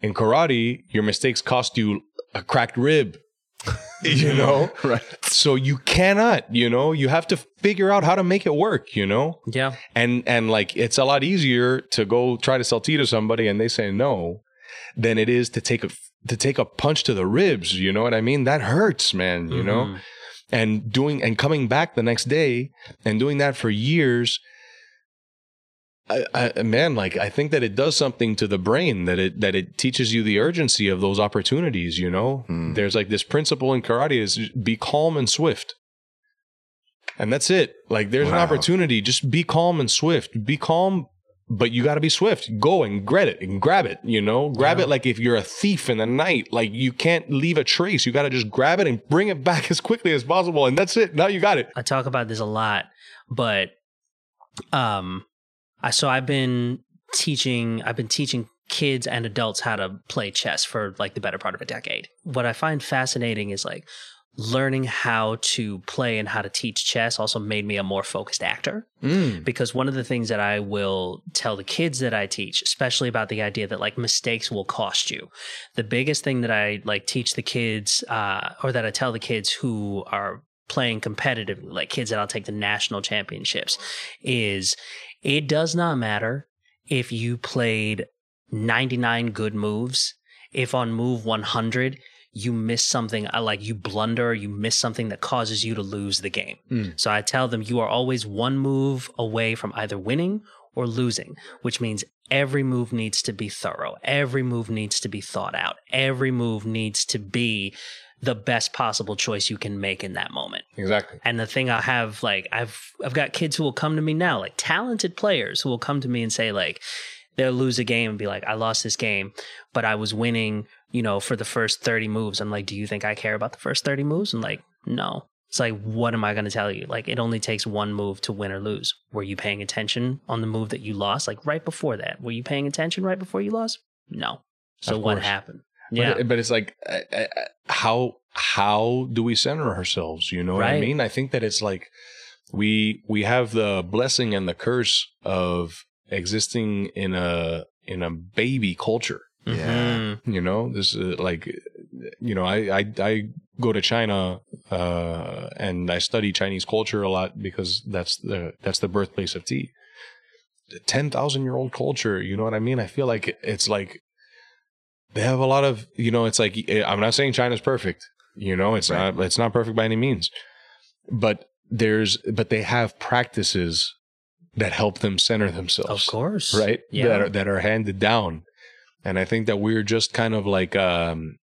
[0.01, 2.03] In karate, your mistakes cost you
[2.35, 3.19] a cracked rib,
[4.03, 4.71] you know?
[4.83, 5.03] Right.
[5.23, 8.97] So you cannot, you know, you have to figure out how to make it work,
[8.97, 9.41] you know?
[9.47, 9.75] Yeah.
[9.95, 13.47] And, and like, it's a lot easier to go try to sell tea to somebody
[13.47, 14.43] and they say no
[14.97, 15.91] than it is to take a,
[16.29, 17.79] to take a punch to the ribs.
[17.79, 18.45] You know what I mean?
[18.45, 19.87] That hurts, man, you know?
[19.87, 19.97] Mm-hmm.
[20.53, 22.71] And doing and coming back the next day
[23.05, 24.41] and doing that for years
[26.09, 29.41] I, I, man like i think that it does something to the brain that it
[29.41, 32.39] that it teaches you the urgency of those opportunities you know?
[32.49, 32.75] Hmm.
[32.75, 35.77] there's like this principle in karate is be calm and swift.
[37.21, 37.75] And that's it.
[37.91, 39.03] Like there's an opportunity.
[39.03, 40.43] Just be calm and swift.
[40.43, 41.07] Be calm
[41.51, 42.49] but you got to be swift.
[42.61, 44.49] Go and grab it and grab it you know?
[44.51, 44.85] Grab Yeah.
[44.85, 48.07] it like if you're a thief in the night like you can't leave a trace.
[48.07, 50.79] You got to just grab it and bring it back as quickly as possible and
[50.79, 51.15] that's it.
[51.15, 51.69] Now you got it.
[51.77, 52.85] I talk about this a lot,
[53.29, 53.71] but
[54.73, 55.25] um
[55.83, 56.81] I so I've been
[57.13, 61.39] teaching I've been teaching kids and adults how to play chess for like the better
[61.39, 62.07] part of a decade.
[62.23, 63.89] What I find fascinating is like
[64.37, 68.43] learning how to play and how to teach chess also made me a more focused
[68.43, 68.87] actor
[69.45, 73.09] because one of the things that I will tell the kids that I teach, especially
[73.09, 75.29] about the idea that like mistakes will cost you.
[75.75, 79.19] The biggest thing that I like teach the kids, uh, or that I tell the
[79.19, 83.79] kids who are playing competitively, like kids that I'll take to national championships,
[84.23, 84.77] is
[85.23, 86.47] it does not matter
[86.89, 88.07] if you played
[88.53, 90.15] 99 good moves.
[90.53, 91.99] If on move 100
[92.33, 96.21] you miss something uh, like you blunder, you miss something that causes you to lose
[96.21, 96.59] the game.
[96.71, 97.01] Mm.
[97.01, 100.43] So I tell them you are always one move away from either winning
[100.75, 103.97] or losing, which means every move needs to be thorough.
[104.05, 105.77] Every move needs to be thought out.
[105.91, 107.75] Every move needs to be
[108.23, 110.65] the best possible choice you can make in that moment.
[110.77, 111.19] Exactly.
[111.25, 114.15] And the thing I have, like, I've I've got kids who will come to me
[114.15, 116.83] now, like talented players who will come to me and say, like,
[117.37, 119.33] they'll lose a game and be like, I lost this game,
[119.73, 122.41] but I was winning, you know, for the first 30 moves.
[122.41, 124.35] I'm like, do you think I care about the first 30 moves?
[124.35, 125.27] I'm like, no.
[125.49, 126.87] It's like, what am I going to tell you?
[126.89, 128.95] Like, it only takes one move to win or lose.
[129.13, 131.27] Were you paying attention on the move that you lost?
[131.27, 133.81] Like, right before that, were you paying attention right before you lost?
[134.09, 134.43] No.
[134.81, 135.61] So what happened?
[135.91, 136.19] But, Yeah.
[136.19, 136.77] it- but it's like,
[137.67, 140.31] how how do we center ourselves?
[140.31, 141.01] You know what I mean?
[141.01, 141.91] I think that it's like
[142.53, 148.75] we we have the blessing and the curse of existing in a in a baby
[148.75, 149.23] culture.
[149.47, 150.17] Yeah.
[150.27, 150.35] Mhm.
[150.35, 151.47] You know, this is like,
[152.21, 153.23] you know, I I, I
[153.61, 154.41] go to China
[154.71, 159.45] uh, and I study Chinese culture a lot because that's the that's the birthplace of
[159.45, 159.71] tea.
[160.87, 162.21] Ten thousand year old culture.
[162.23, 162.79] You know what I mean?
[162.79, 164.01] I feel like it's like
[165.15, 166.27] they have a lot of you know.
[166.27, 166.55] It's like
[166.87, 168.05] I'm not saying China's perfect.
[168.37, 169.15] You know, it's Right.
[169.15, 170.31] not it's not perfect by any means,
[171.11, 173.93] but there's but they have practices
[174.61, 176.55] that help them center themselves Of course.
[176.55, 177.09] right Yeah.
[177.09, 178.43] that are that are handed down
[179.05, 181.37] and i think that we're just kind of like um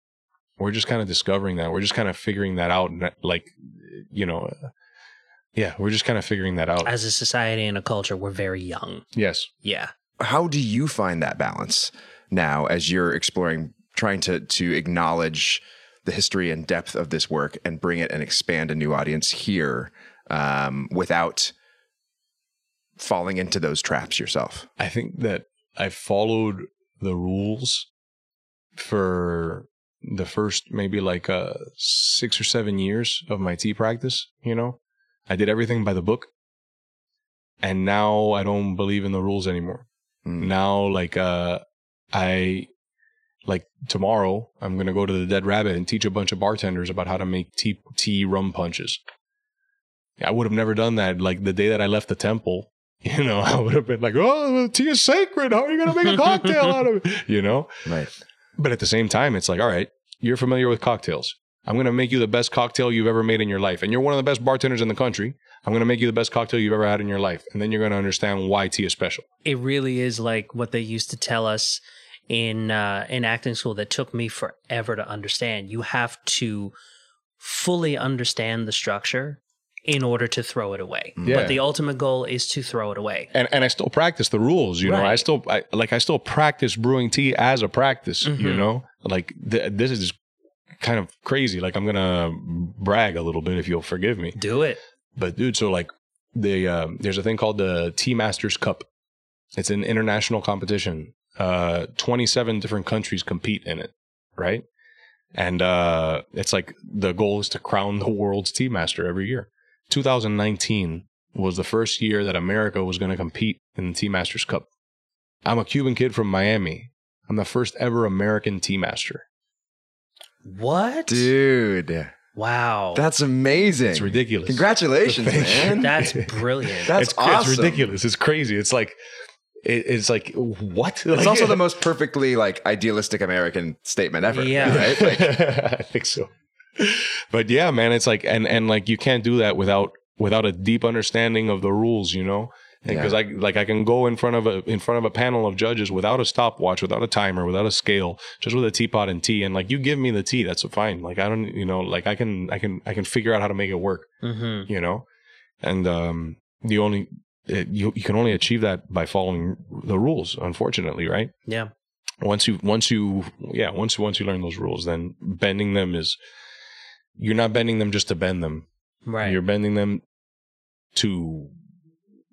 [0.60, 3.46] we're just kind of discovering that we're just kind of figuring that out and like
[4.12, 4.70] you know uh,
[5.54, 8.32] yeah we're just kind of figuring that out As a society and a culture, we're
[8.32, 9.04] very young.
[9.16, 9.90] yes Yeah.
[10.20, 11.92] How do you find that balance
[12.32, 15.62] now as you're exploring, trying to to acknowledge
[16.06, 19.30] the history and depth of this work and bring it and expand a new audience
[19.46, 19.92] here
[20.32, 21.52] um, without
[22.98, 24.68] falling into those traps yourself?
[24.80, 25.44] i think that
[25.78, 26.64] i followed
[27.02, 27.88] the rules
[28.76, 29.66] for
[30.02, 34.80] the first maybe like uh six or seven years of my tea practice you know
[35.30, 36.28] i did everything by the book
[37.62, 39.86] and now i don't believe in the rules anymore
[40.26, 40.48] Mm.
[40.48, 41.60] now like uh
[42.12, 42.68] i
[43.46, 46.90] like tomorrow i'm gonna go to the dead rabbit and teach a bunch of bartenders
[46.90, 49.00] about how to make tea tea rum punches
[50.22, 52.72] i would have never done that like the day that i left the temple
[53.18, 55.54] you know i would have been like oh tea is sacred.
[55.54, 57.24] How are you gonna make a cocktail out of it?
[57.28, 57.68] You know?
[57.86, 58.08] Right.
[58.58, 59.90] but at the same time it's like all right
[60.20, 61.36] you're familiar with cocktails.
[61.66, 64.02] I'm gonna make you the best cocktail you've ever made in your life and you're
[64.02, 65.36] one of the best bartenders in the country.
[65.66, 67.44] I'm gonna make you the best cocktail you've ever had in your life.
[67.54, 69.26] And then you're gonna understand why tea is special.
[69.44, 71.82] It really is like what they used to tell us
[72.30, 75.70] in uh, in acting school that took me forever to understand.
[75.70, 76.72] You have to
[77.38, 79.42] fully understand the structure
[79.88, 81.14] in order to throw it away.
[81.18, 81.36] Yeah.
[81.38, 83.30] But the ultimate goal is to throw it away.
[83.34, 84.82] and and I still practice the rules.
[84.82, 88.26] You know, I still I, like I still practice brewing tea as a practice.
[88.26, 88.58] You Mhm.
[88.58, 90.14] know, like th- this is
[90.82, 91.60] kind of crazy.
[91.60, 92.32] Like I'm gonna
[92.78, 94.32] brag a little bit if you'll forgive me.
[94.32, 94.78] Do it.
[95.18, 95.90] But dude, so like
[96.36, 98.84] the um, there's a thing called the Tea Masters Cup.
[99.58, 101.14] It's an international competition.
[101.40, 103.92] Uh, 27 different countries compete in it,
[104.36, 104.64] right?
[105.34, 109.50] And uh, it's like the goal is to crown the world's tea master every year.
[109.90, 114.46] 2019 was the first year that America was going to compete in the Tea Masters
[114.46, 114.66] Cup.
[115.46, 116.92] I'm a Cuban kid from Miami.
[117.30, 119.24] I'm the first ever American tea master.
[120.44, 121.08] What?
[121.08, 122.94] Dude, Wow.
[122.96, 123.90] that's amazing.
[123.92, 124.48] It's ridiculous.
[124.48, 125.82] Congratulations, man.
[125.82, 126.88] That's brilliant.
[126.88, 128.06] That's it's, cra- it's ridiculous.
[128.06, 128.56] It's crazy.
[128.56, 128.94] It's like,
[129.66, 131.04] it, it's like, what?
[131.06, 134.44] It's also the most perfectly like idealistic American statement ever.
[134.44, 134.76] Yeah.
[134.76, 135.02] Right?
[135.02, 136.30] Like, I think so.
[137.32, 140.52] But yeah, man, it's like, and, and like, you can't do that without, without a
[140.52, 142.52] deep understanding of the rules, you know?
[142.86, 145.46] Because I like I can go in front of a in front of a panel
[145.46, 149.10] of judges without a stopwatch, without a timer, without a scale, just with a teapot
[149.10, 151.02] and tea, and like you give me the tea, that's fine.
[151.02, 153.50] Like I don't, you know, like I can I can I can figure out how
[153.50, 155.06] to make it work hmm you know
[155.62, 157.08] and um the only
[157.48, 161.70] it, you, you can only achieve that by following the rules unfortunately right Yeah.
[162.22, 166.16] once you once you yeah once once you learn those rules then bending them is
[167.20, 168.66] you're not bending them just to bend them
[169.06, 169.32] Right.
[169.32, 170.02] you're bending them
[170.96, 171.50] to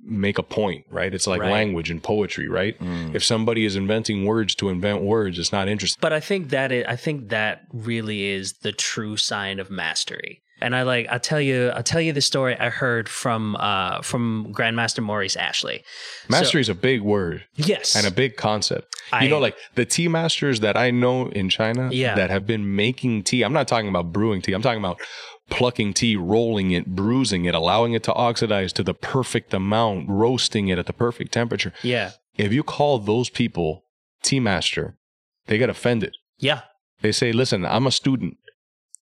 [0.07, 1.51] make a point right it's like Right.
[1.53, 5.67] language and poetry right mm, if somebody is inventing words to invent words it's not
[5.69, 9.71] interesting But I think that it, I think that really is the true sign of
[9.71, 10.43] mastery.
[10.61, 14.03] And I like I'll tell you I'll tell you the story I heard from uh
[14.03, 15.83] from Grandmaster Maurice Ashley.
[16.29, 17.95] mastery is a big word Yes.
[17.97, 18.95] and a big concept.
[19.13, 22.15] I- you know, like the tea masters that I know in China Yeah.
[22.15, 23.43] that have been making tea.
[23.43, 24.53] I'm not talking about brewing tea.
[24.53, 25.01] I'm talking about
[25.51, 30.69] plucking tea, rolling it, bruising it, allowing it to oxidize to the perfect amount, roasting
[30.69, 31.73] it at the perfect temperature.
[31.83, 32.13] yeah.
[32.37, 33.85] If you call those people
[34.23, 34.97] tea master,
[35.47, 36.17] they get offended.
[36.39, 36.63] Yeah.
[37.01, 38.39] They say, listen, I'm a student.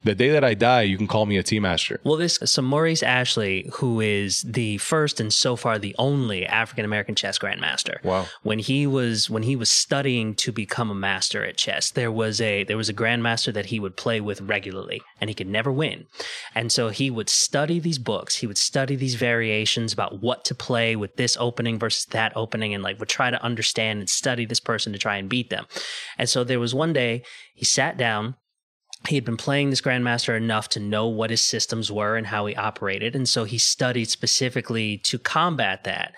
[0.05, 2.01] The day that I die, you can call me a tea master.
[2.03, 6.85] Well, this so Maurice Ashley, who is the first and so far the only African
[6.85, 8.03] American chess grandmaster.
[8.03, 8.27] Wow.
[8.43, 12.41] When he was when he was studying to become a master at chess, there was
[12.41, 15.71] a there was a grandmaster that he would play with regularly, and he could never
[15.71, 16.07] win.
[16.55, 18.37] And so he would study these books.
[18.37, 22.75] He would study these variations about what to play with this opening versus that opening,
[22.75, 25.67] and like would try to understand and study this person to try and beat them.
[26.19, 27.23] And so there was one day
[27.55, 28.35] he sat down
[29.09, 32.47] he had been playing this grandmaster enough to know what his systems were and how
[32.47, 36.15] he operated and so he studied specifically to combat that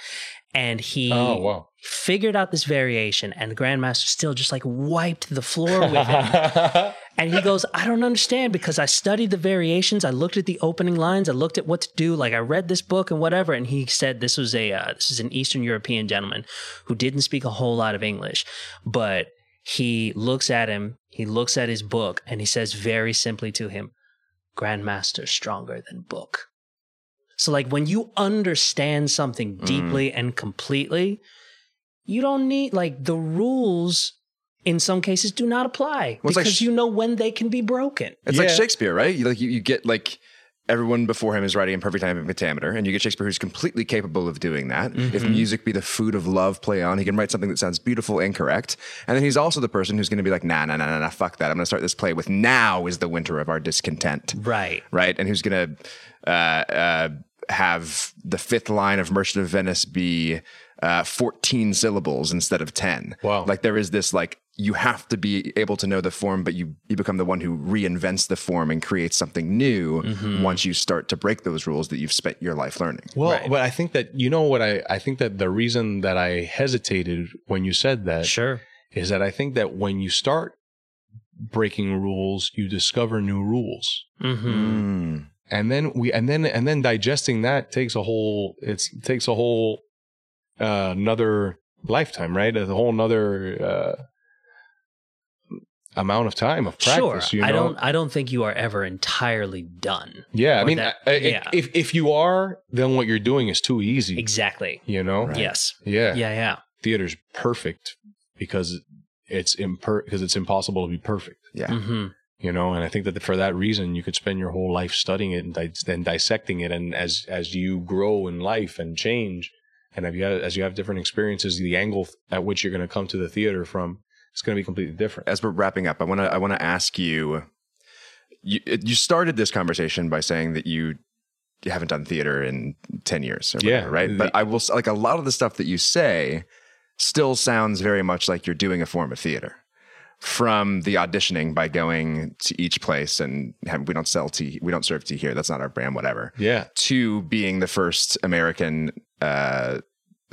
[0.55, 1.68] and he Oh, wow.
[1.82, 6.93] figured out this variation and the grandmaster still just like wiped the floor with him
[7.18, 10.59] and he goes i don't understand because i studied the variations i looked at the
[10.61, 13.53] opening lines i looked at what to do like i read this book and whatever
[13.53, 16.45] and he said this was a uh, this is an eastern european gentleman
[16.85, 18.45] who didn't speak a whole lot of english
[18.87, 19.28] but
[19.65, 23.69] he looks at him he looks at his book and he says very simply to
[23.69, 23.93] him
[24.57, 26.49] grandmaster stronger than book.
[27.37, 29.65] So like when you understand something mm.
[29.65, 31.21] deeply and completely
[32.05, 34.12] you don't need like the rules
[34.65, 37.31] in some cases do not apply Well, it's like because sh- you know when they
[37.31, 38.15] can be broken.
[38.27, 39.15] It's like Shakespeare, right?
[39.15, 40.19] You, like you, you get like
[40.69, 43.39] everyone before him is writing in perfect time and pentameter, and you get Shakespeare who's
[43.39, 44.93] completely capable of doing that.
[45.15, 46.99] If music be the food of love, play on.
[46.99, 48.77] He can write something that sounds beautiful and correct.
[49.07, 50.99] And then he's also the person who's going to be like, nah, nah, nah, nah,
[51.01, 51.51] nah, fuck that.
[51.51, 54.83] I'm going to start this play with now is the winter of our discontent, right
[54.91, 55.19] right?
[55.19, 57.09] And who's going to uh, uh,
[57.49, 60.41] have the fifth line of Merchant of Venice be
[60.83, 63.17] uh, 14 syllables instead of 10.
[63.23, 63.45] Wow.
[63.45, 66.55] Like there is this like you have to be able to know the form, but
[66.55, 70.03] you you become the one who reinvents the form and creates something new
[70.43, 73.07] once you start to break those rules that you've spent your life learning.
[73.17, 73.51] Well, Right.
[73.51, 76.43] but I think that you know what I I think that the reason that I
[76.43, 78.61] hesitated when you said that sure
[78.93, 80.53] is that I think that when you start
[81.37, 84.05] breaking rules, you discover new rules.
[84.23, 84.49] mm-hmm.
[84.49, 85.27] Mm.
[85.51, 89.35] And then we and then and then digesting that takes a whole it's takes a
[89.35, 89.81] whole
[90.61, 92.57] uh, another lifetime, right?
[92.57, 94.03] A whole another uh,
[95.97, 97.29] amount of time of practice.
[97.29, 97.49] sure you know?
[97.49, 101.11] i don't i don't think you are ever entirely done Yeah, I mean, that- I-
[101.13, 101.49] I- yeah.
[101.53, 104.19] if if you are, then what you're doing is too easy.
[104.19, 105.31] exactly You know?
[105.37, 106.15] yes Yeah.
[106.15, 107.97] yeah yeah Theater's perfect
[108.37, 108.81] because
[109.29, 111.39] it's imper because it's impossible to be perfect.
[111.55, 111.69] Yeah.
[111.73, 114.71] hmm You know, and I think that for that reason, you could spend your whole
[114.81, 116.71] life studying it and, di- dissecting it.
[116.77, 119.51] And as as you grow in life and change,
[119.97, 122.87] and as you have, as you have different experiences, the angle at which you're going
[122.89, 124.01] to come to the theater from
[124.35, 125.28] is going to be completely different.
[125.28, 127.45] As we're wrapping up, I want to I want to ask you,
[128.43, 130.97] you you started this conversation by saying that you
[131.64, 132.74] you haven't done theater in
[133.05, 133.76] 10 years or Yeah.
[133.76, 134.18] whatever, right?
[134.18, 136.45] But I will like a lot of the stuff that you say
[136.99, 139.57] still sounds very much like you're doing a form of theater.
[140.20, 143.53] From the auditioning by going to each place and
[143.87, 145.35] we don't sell tea, we don't serve tea here.
[145.35, 146.32] That's not our brand, whatever.
[146.39, 149.80] Yeah, To being the first American uh,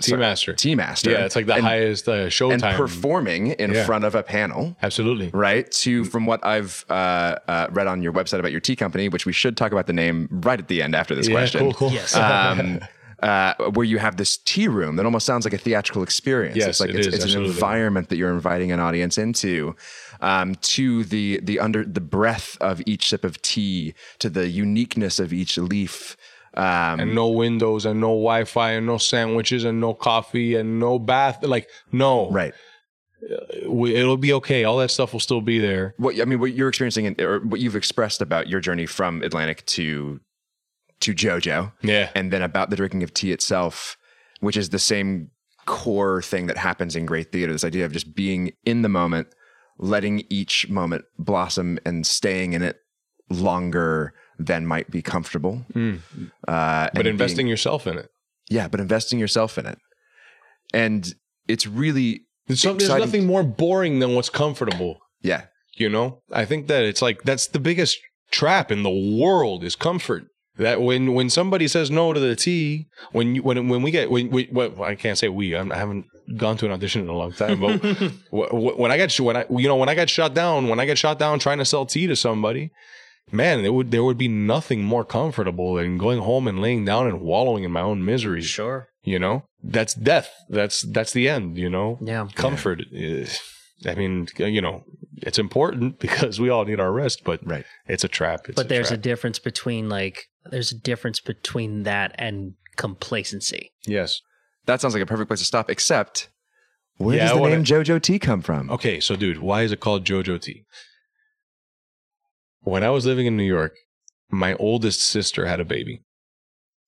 [0.01, 0.53] Tea master.
[0.53, 1.11] tea master.
[1.11, 2.75] Yeah, it's like the and, highest uh, and showtime.
[2.75, 3.85] performing in Yeah.
[3.85, 5.29] front of a panel Absolutely.
[5.33, 5.69] right?
[5.71, 9.25] To from what I've uh, uh, read on your website about your tea company, which
[9.25, 11.61] we should talk about the name right at the end after this Yeah, question.
[11.61, 11.91] cool, cool.
[11.91, 12.15] Yes.
[12.15, 12.79] Um,
[13.21, 16.55] uh, where you have this tea room that almost sounds like a theatrical experience.
[16.57, 19.75] Yes, it's like it it's, is, it's an environment that you're inviting an audience into.
[20.21, 25.19] Um, to the the under the breath of each sip of tea, to the uniqueness
[25.19, 26.15] of each leaf.
[26.53, 30.99] Um, and no windows and no Wi-Fi and no sandwiches and no coffee and no
[30.99, 31.43] bath.
[31.43, 32.53] Like no, right.
[33.67, 34.65] we, it'll be okay.
[34.65, 35.95] All that stuff will still be there.
[35.97, 39.23] what I mean, what you're experiencing, in, or what you've expressed about your journey from
[39.23, 40.19] Atlantic to
[41.01, 43.95] to JoJo, Yeah, and then about the drinking of tea itself,
[44.41, 45.31] which is the same
[45.65, 47.53] core thing that happens in great theater.
[47.53, 49.29] This idea of just being in the moment,
[49.77, 52.81] letting each moment blossom, and staying in it
[53.29, 54.13] longer
[54.45, 55.65] than might be comfortable.
[55.75, 56.89] Uh, Mm.
[56.93, 58.09] but investing being- yourself in it.
[58.49, 59.77] yeah, but investing yourself in it,
[60.73, 61.13] and
[61.47, 64.99] it's really There's, some, there's nothing more boring than what's comfortable.
[65.21, 65.43] yeah.
[65.77, 67.97] You know, I think that it's like that's the biggest
[68.29, 68.89] trap in the
[69.23, 70.25] world is comfort.
[70.57, 74.11] That when when somebody says no to the tea, when you, when when we get
[74.11, 76.05] when we well, I can't say we I'm, I haven't
[76.37, 77.77] gone to an audition in a long time, but
[78.35, 80.79] wh- wh- when I got when I you know when I got shot down when
[80.79, 82.69] I got shot down trying to sell tea to somebody,
[83.32, 87.07] man, there would there would be nothing more comfortable than going home and laying down
[87.07, 88.41] and wallowing in my own misery.
[88.41, 90.29] sure You know, that's death.
[90.49, 91.57] That's that's the end.
[91.57, 93.39] You know, yeah comfort is
[93.88, 94.84] i mean you know
[95.23, 97.65] it's important because we all need our rest but Right.
[97.88, 102.13] it's a trap it's but there's a difference between like there's a difference between that
[102.19, 104.21] and complacency yes
[104.67, 105.71] That sounds like a perfect place to stop.
[105.71, 106.29] Except,
[106.97, 108.69] where Yeah, does the wanna- name JoJo Tea come from?
[108.69, 110.65] okay so dude why is it called jojo tea
[112.62, 113.74] when I was living in New York,
[114.30, 116.01] my oldest sister had a baby.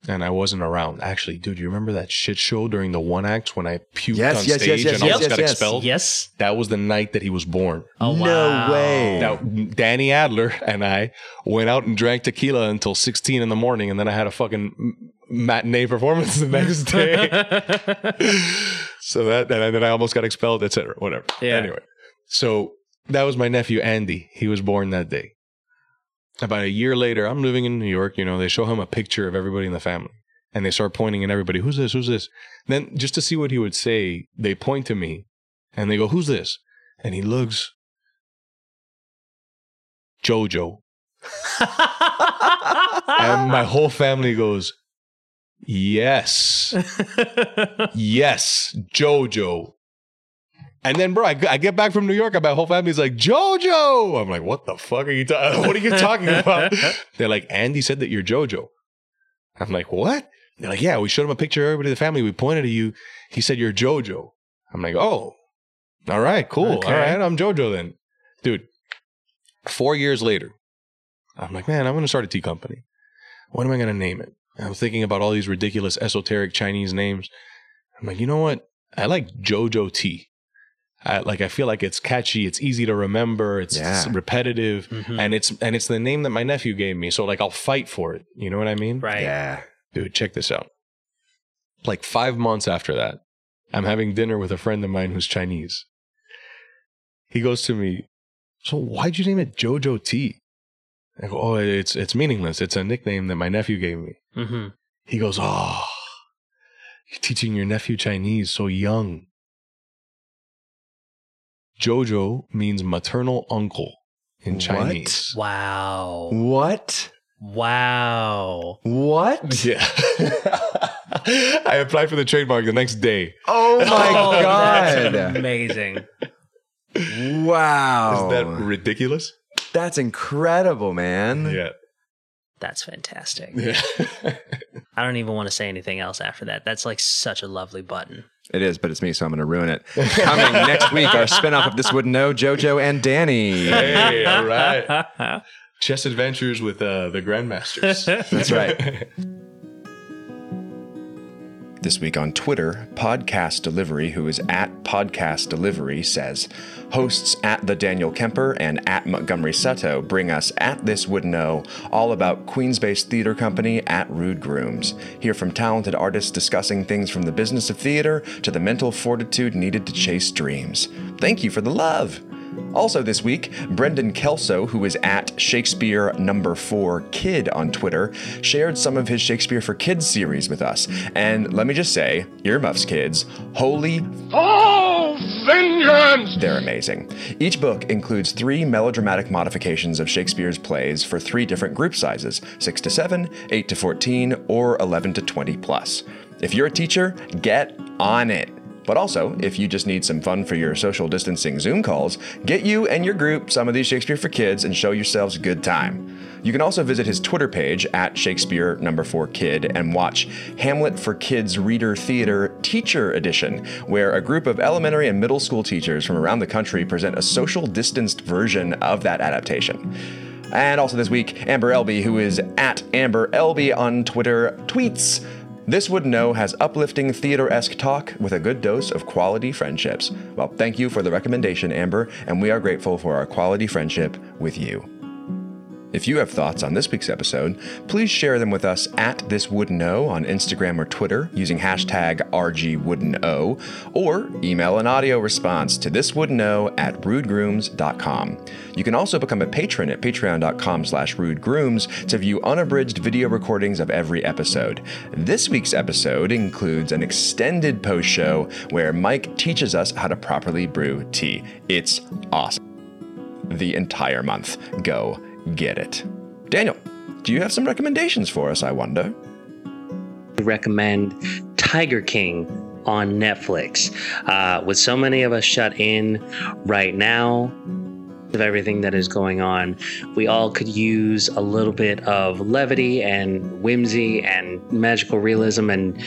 [0.06, 1.02] And I wasn't around.
[1.02, 4.36] Actually, dude, you remember that shit show during the one act when I puked Yes,
[4.40, 5.52] on yes, yes, stage yes, and yes, almost yes, got yes.
[5.52, 5.84] expelled?
[5.86, 6.30] Yes.
[6.40, 7.86] That was the night that he was born.
[8.02, 8.72] Oh No wow.
[8.74, 9.20] way.
[9.22, 11.12] Now, Danny Adler and I
[11.46, 14.32] went out and drank tequila until 16 in the morning, and then I had a
[14.32, 14.74] fucking
[15.30, 17.30] matinee performance the next day.
[19.00, 20.96] so that, and then I almost got expelled, etc.
[20.98, 21.24] Whatever.
[21.42, 21.56] Yeah.
[21.56, 21.80] Anyway,
[22.26, 22.74] so
[23.08, 24.30] that was my nephew Andy.
[24.34, 25.32] He was born that day.
[26.44, 28.18] About a year later, I'm living in New York.
[28.18, 30.12] You know, they show him a picture of everybody in the family,
[30.54, 31.60] and they start pointing at everybody.
[31.60, 31.94] Who's this?
[31.94, 32.30] Who's this?
[32.68, 35.26] Then, just to see what he would say, they point to me,
[35.76, 36.60] and they go, "Who's this?"
[37.00, 37.72] And he looks.
[40.24, 40.80] Jojo.
[43.06, 44.74] And my whole family goes,
[45.66, 46.74] Yes.
[47.94, 49.74] yes, Jojo.
[50.86, 53.16] And then, bro, I, I get back from New York, and my whole family's like,
[53.16, 54.22] Jojo.
[54.22, 55.62] I'm like, what the fuck are you talking?
[55.68, 56.74] What are you talking about?
[57.18, 58.68] They're like, Andy said that you're Jojo.
[59.60, 60.30] I'm like, what?
[60.58, 62.22] They're like, yeah, we showed him a picture of everybody in the family.
[62.22, 62.94] We pointed at you.
[63.30, 64.32] He said you're Jojo.
[64.74, 65.36] I'm like, oh,
[66.10, 66.74] all right, cool.
[66.78, 66.88] Okay.
[66.88, 67.94] All right, I'm Jojo then.
[68.42, 68.68] Dude,
[69.66, 70.52] four years later,
[71.38, 72.84] I'm like, man, I'm going to start a tea company.
[73.52, 74.34] What am I going to name it?
[74.58, 77.30] And I'm thinking about all these ridiculous esoteric Chinese names.
[78.00, 78.68] I'm like, you know what?
[78.98, 80.28] I like Jojo tea.
[81.06, 84.12] I, like I feel like it's catchy, it's easy to remember, it's, it's Yeah.
[84.14, 85.20] repetitive, Mhm.
[85.20, 87.12] and it's and it's the name that my nephew gave me.
[87.12, 88.26] So like I'll fight for it.
[88.36, 88.99] You know what I mean?
[88.99, 89.24] Right.
[89.24, 89.64] Yeah.
[89.93, 90.70] Dude, check this out.
[91.86, 93.20] Like five months after that,
[93.74, 95.86] I'm having dinner with a friend of mine who's Chinese.
[97.30, 98.08] He goes to me,
[98.64, 100.36] So why'd you name it Jojo Tea?
[101.20, 102.62] Go, Oh, it's it's meaningless.
[102.62, 104.14] It's a nickname that my nephew gave me.
[104.36, 104.68] hmm
[105.06, 105.84] He goes, Oh,
[107.12, 109.28] you're teaching your nephew Chinese so young.
[111.84, 113.94] Jojo means maternal uncle
[114.40, 114.78] in Chinese.
[114.78, 114.88] What?
[114.88, 115.34] Chinese.
[115.36, 116.30] Wow.
[116.32, 117.12] What?
[117.42, 118.80] Wow.
[118.84, 119.66] What?
[119.66, 119.86] Yeah.
[121.26, 123.34] I applied for the trademark the next day.
[123.48, 125.36] Oh my Oh, that's god!
[125.36, 126.00] amazing.
[127.46, 128.28] Wow.
[128.28, 129.32] Is that ridiculous?
[129.74, 131.50] That's incredible, man.
[131.54, 131.70] Yeah.
[132.60, 133.52] That's fantastic.
[133.56, 133.82] Yeah.
[134.96, 136.66] I don't even want to say anything else after that.
[136.66, 138.26] That's like such a lovely button.
[138.54, 139.84] It is, but it's me, so I'm going to ruin it.
[139.95, 143.66] Coming next week, our spinoff of This Wooden O, JoJo and Danny.
[143.66, 145.41] hey, all right.
[145.82, 148.06] Chess adventures with uh, the Grandmasters.
[148.30, 149.08] That's right.
[151.84, 156.48] This week on Twitter, Podcast Delivery, who is at Podcast Delivery, says
[156.94, 161.66] hosts at the Daniel Kemper and at Montgomery Sutton bring us at This Wooden O
[161.92, 164.94] all about Queens based theater company at Rude Grooms.
[165.20, 169.54] Hear from talented artists discussing things from the business of theater to the mental fortitude
[169.54, 170.88] needed to chase dreams.
[171.18, 172.22] Thank you for the love.
[172.74, 178.78] Also this week, Brendan Kelso, who is at Shakespeare number four kid on Twitter, shared
[178.78, 180.88] some of his Shakespeare for Kids series with us.
[181.14, 184.01] And let me just say, earmuffs kids, holy
[184.34, 186.38] Oh, vengeance!
[186.39, 187.12] they're amazing.
[187.39, 192.82] Each book includes three melodramatic modifications of Shakespeare's plays for three different group sizes 6
[192.82, 196.04] to 7, 8 to 14, or 11 to 20 plus.
[196.41, 198.49] If you're a teacher, get on it.
[198.86, 202.66] But also, if you just need some fun for your social distancing Zoom calls, get
[202.66, 205.64] you and your group some of these Shakespeare for Kids and show yourselves a good
[205.64, 206.20] time.
[206.44, 210.26] You can also visit his Twitter page at Shakespeare number 4 kid and watch
[210.58, 215.64] Hamlet for Kids Reader Theater Teacher Edition, where a group of elementary and middle school
[215.64, 219.96] teachers from around the country present a social distanced version of that adaptation.
[220.52, 225.26] And also this week, Amber Elby, who is at Amber Elby on Twitter, tweets.
[225.66, 230.11] This Wooden O has uplifting theater esque talk with a good dose of quality friendships.
[230.36, 234.18] Well, thank you for the recommendation, Amber, and we are grateful for our quality friendship
[234.41, 234.93] with you.
[235.94, 239.52] If you have thoughts on this week's episode, please share them with us at This
[239.52, 243.62] Wooden O on Instagram or Twitter using hashtag RGWoodenO,
[243.94, 248.44] or email an audio response to thiswoodeno at rudegrooms.com.
[248.76, 253.80] You can also become a patron at patreon.com slash rudegrooms to view unabridged video recordings
[253.80, 254.82] of every episode.
[255.12, 260.66] This week's episode includes an extended post show where Mike teaches us how to properly
[260.66, 261.44] brew tea.
[261.70, 262.64] It's awesome
[263.50, 264.58] the entire month.
[264.82, 265.20] Go
[265.56, 266.04] get it.
[266.50, 266.78] Daniel,
[267.24, 269.14] do you have some recommendations for us, I wonder?
[270.41, 271.14] recommend
[271.58, 272.48] Tiger King
[272.86, 273.96] on Netflix.
[274.28, 276.22] Uh, with so many of us shut in
[276.66, 277.52] right now,
[278.34, 279.78] of everything that is going on,
[280.16, 285.70] we all could use a little bit of levity and whimsy and magical realism.
[285.70, 286.02] And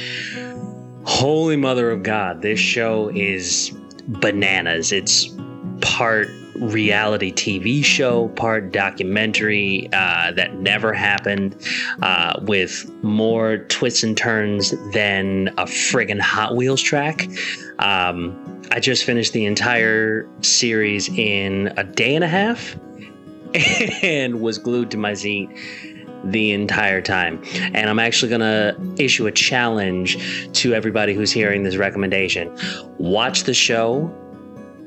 [1.04, 3.72] holy mother of God, this show is
[4.08, 4.90] bananas.
[4.90, 5.28] It's
[5.80, 6.28] part
[6.60, 11.56] reality TV show, part documentary uh, that never happened,
[12.02, 17.28] uh, with more twists and turns than a friggin' Hot Wheels track.
[17.78, 22.76] Um, I just finished the entire series in a day and a half
[24.02, 25.48] and was glued to my seat
[26.24, 27.42] the entire time.
[27.54, 30.18] And I'm actually going to issue a challenge
[30.54, 32.56] to everybody who's hearing this recommendation.
[32.98, 34.12] Watch the show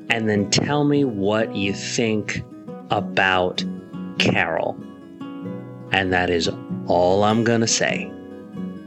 [0.10, 2.44] and then tell me what you think
[2.90, 3.64] about
[4.18, 4.78] Carol.
[5.92, 6.50] And that is
[6.88, 8.12] all I'm going to say.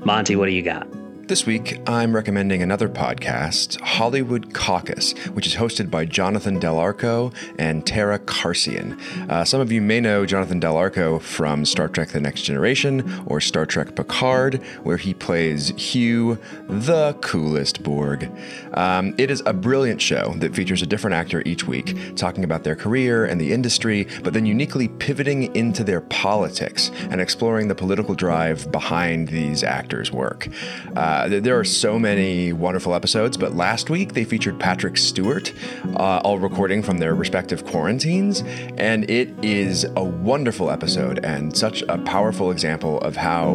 [0.04, 0.86] Monty, what do you got?
[1.32, 7.32] This week, I'm recommending another podcast, Hollywood Caucus, which is hosted by Jonathan Del Arco
[7.58, 9.00] and Tara Karsian.
[9.30, 13.24] Uh, some of you may know Jonathan Del Arco from Star Trek The Next Generation
[13.24, 18.30] or Star Trek Picard, where he plays Hugh, the coolest Borg.
[18.74, 22.62] Um, it is a brilliant show that features a different actor each week, talking about
[22.62, 27.74] their career and the industry, but then uniquely pivoting into their politics and exploring the
[27.74, 30.46] political drive behind these actors' work.
[30.94, 35.52] Uh, there are so many wonderful episodes, but last week they featured Patrick Stewart,
[35.96, 38.42] uh, all recording from their respective quarantines,
[38.76, 43.50] and it is a wonderful episode and such a powerful example of how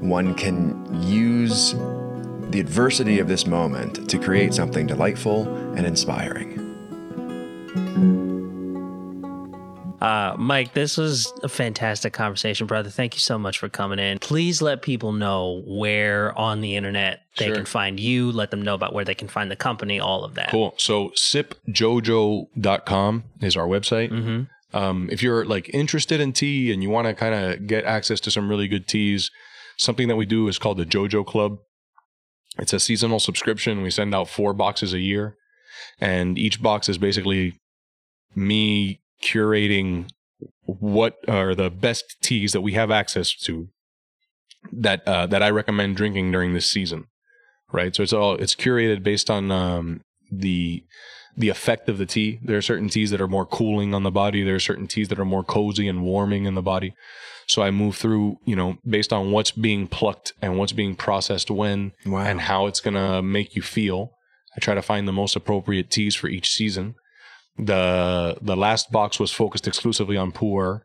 [0.00, 1.74] one can use
[2.50, 6.54] the adversity of this moment to create something delightful and inspiring.
[10.00, 12.90] Uh, Mike, this was a fantastic conversation, brother.
[12.90, 14.18] Thank you so much for coming in.
[14.20, 17.56] Please let people know where on the internet they Sure.
[17.56, 18.30] can find you.
[18.30, 20.50] Let them know about where they can find the company, all of that.
[20.50, 20.74] Cool.
[20.76, 24.10] So sipjojo.com is our website.
[24.10, 24.76] Mm-hmm.
[24.76, 28.20] Um, if you're like interested in tea and you want to kind of get access
[28.20, 29.30] to some really good teas,
[29.76, 31.58] something that we do is called the Jojo Club.
[32.58, 33.82] It's a seasonal subscription.
[33.82, 35.36] We send out four boxes a year,
[36.00, 37.54] and each box is basically
[38.34, 40.08] me curating
[40.64, 43.68] what are the best teas that we have access to
[44.72, 47.04] that uh, that I recommend drinking during this season.
[47.72, 47.94] Right.
[47.94, 50.00] So it's all it's curated based on um,
[50.30, 50.82] the
[51.36, 52.40] the effect of the tea.
[52.42, 54.42] There are certain teas that are more cooling on the body.
[54.42, 56.94] There are certain teas that are more cozy and warming in the body.
[57.46, 61.50] So I move through, you know, based on what's being plucked and what's being processed
[61.50, 62.24] when Wow.
[62.26, 64.10] and how it's going to make you feel.
[64.56, 66.94] I try to find the most appropriate teas for each season.
[67.58, 70.84] The the last box was focused exclusively on pu-erh.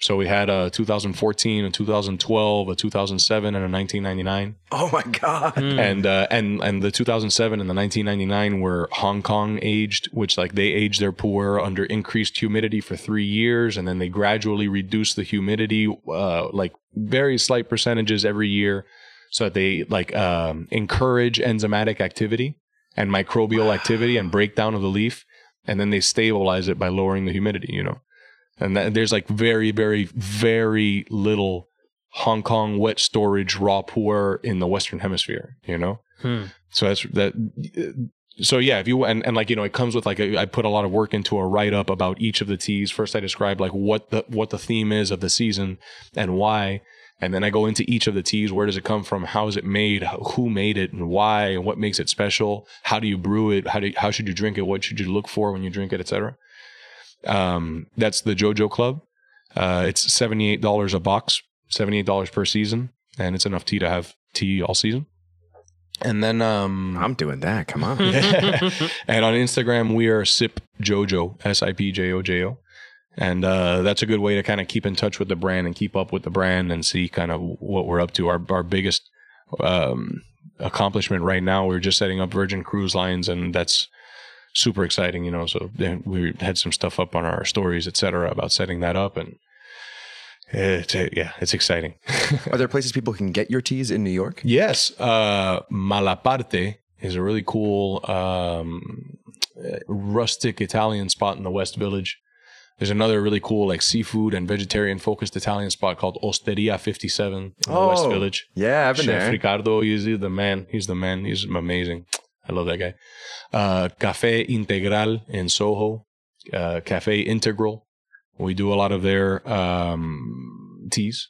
[0.00, 5.52] So we had a 2014, a 2012, a 2007, and a 1999 Oh my God.
[5.54, 5.78] Hmm.
[5.78, 10.54] and uh, and and the 2007 and the 1999 were Hong Kong aged, which like
[10.54, 15.14] they aged their pu-erh under increased humidity for three years, and then they gradually reduced
[15.14, 18.84] the humidity, uh, like very slight percentages every year,
[19.30, 22.56] so that they like um, encourage enzymatic activity
[22.96, 25.24] and microbial activity and breakdown of the leaf,
[25.66, 27.72] and then they stabilize it by lowering the humidity.
[27.72, 28.00] You know,
[28.58, 31.68] and that, there's like very very very little
[32.14, 36.00] Hong Kong wet storage raw pu-erh in the Western Hemisphere, you know?
[36.20, 36.44] Hmm.
[36.70, 37.32] So that's that.
[38.40, 40.46] So yeah, if you, and, and like, you know, it comes with like, a, I
[40.46, 42.90] put a lot of work into a write up about each of the teas.
[42.90, 45.78] First, I describe like what the, what the theme is of the season
[46.16, 46.80] and why.
[47.22, 48.52] And then I go into each of the teas.
[48.52, 49.22] Where does it come from?
[49.22, 50.02] How is it made?
[50.34, 51.50] Who made it and why?
[51.50, 52.66] And what makes it special?
[52.82, 53.68] How do you brew it?
[53.68, 54.62] How do you, how should you drink it?
[54.62, 56.36] What should you look for when you drink it, etc.
[57.24, 59.02] Um, that's the JoJo Club.
[59.54, 64.60] Uh, it's $78 a box, $78 per season, and it's enough tea to have tea
[64.60, 65.06] all season.
[66.00, 67.68] And then, um, I'm doing that.
[67.68, 68.00] Come on.
[68.00, 72.58] and on Instagram, we are Sip Jojo, S I P J O J O.
[73.18, 75.66] And uh, that's a good way to kind of keep in touch with the brand
[75.66, 78.28] and keep up with the brand and see kind of what we're up to.
[78.28, 79.02] Our, our biggest
[79.60, 80.22] um,
[80.58, 83.88] accomplishment right now, we're just setting up Virgin Cruise Lines, and that's
[84.54, 85.44] super exciting, you know.
[85.44, 85.70] So
[86.04, 89.18] we had some stuff up on our stories, et cetera, about setting that up.
[89.18, 89.36] And
[90.48, 91.94] it's, yeah, it's exciting.
[92.50, 94.40] Are there places people can get your teas in New York?
[94.42, 99.18] Yes, uh, Malaparte is a really cool um,
[99.86, 102.18] rustic Italian spot in the West Village.
[102.78, 107.52] There's another really cool like seafood and vegetarian focused Italian spot called Osteria 57 in
[107.66, 108.48] the West Village.
[108.54, 109.30] Yeah, I've been Chef there.
[109.30, 110.66] Ricardo, he's the man.
[110.70, 111.24] He's the man.
[111.24, 112.06] He's amazing.
[112.48, 112.94] I love that guy.
[113.52, 116.06] Uh, Cafe Integral in Soho.
[116.52, 117.86] Uh, Cafe Integral.
[118.38, 121.28] We do a lot of their um, teas.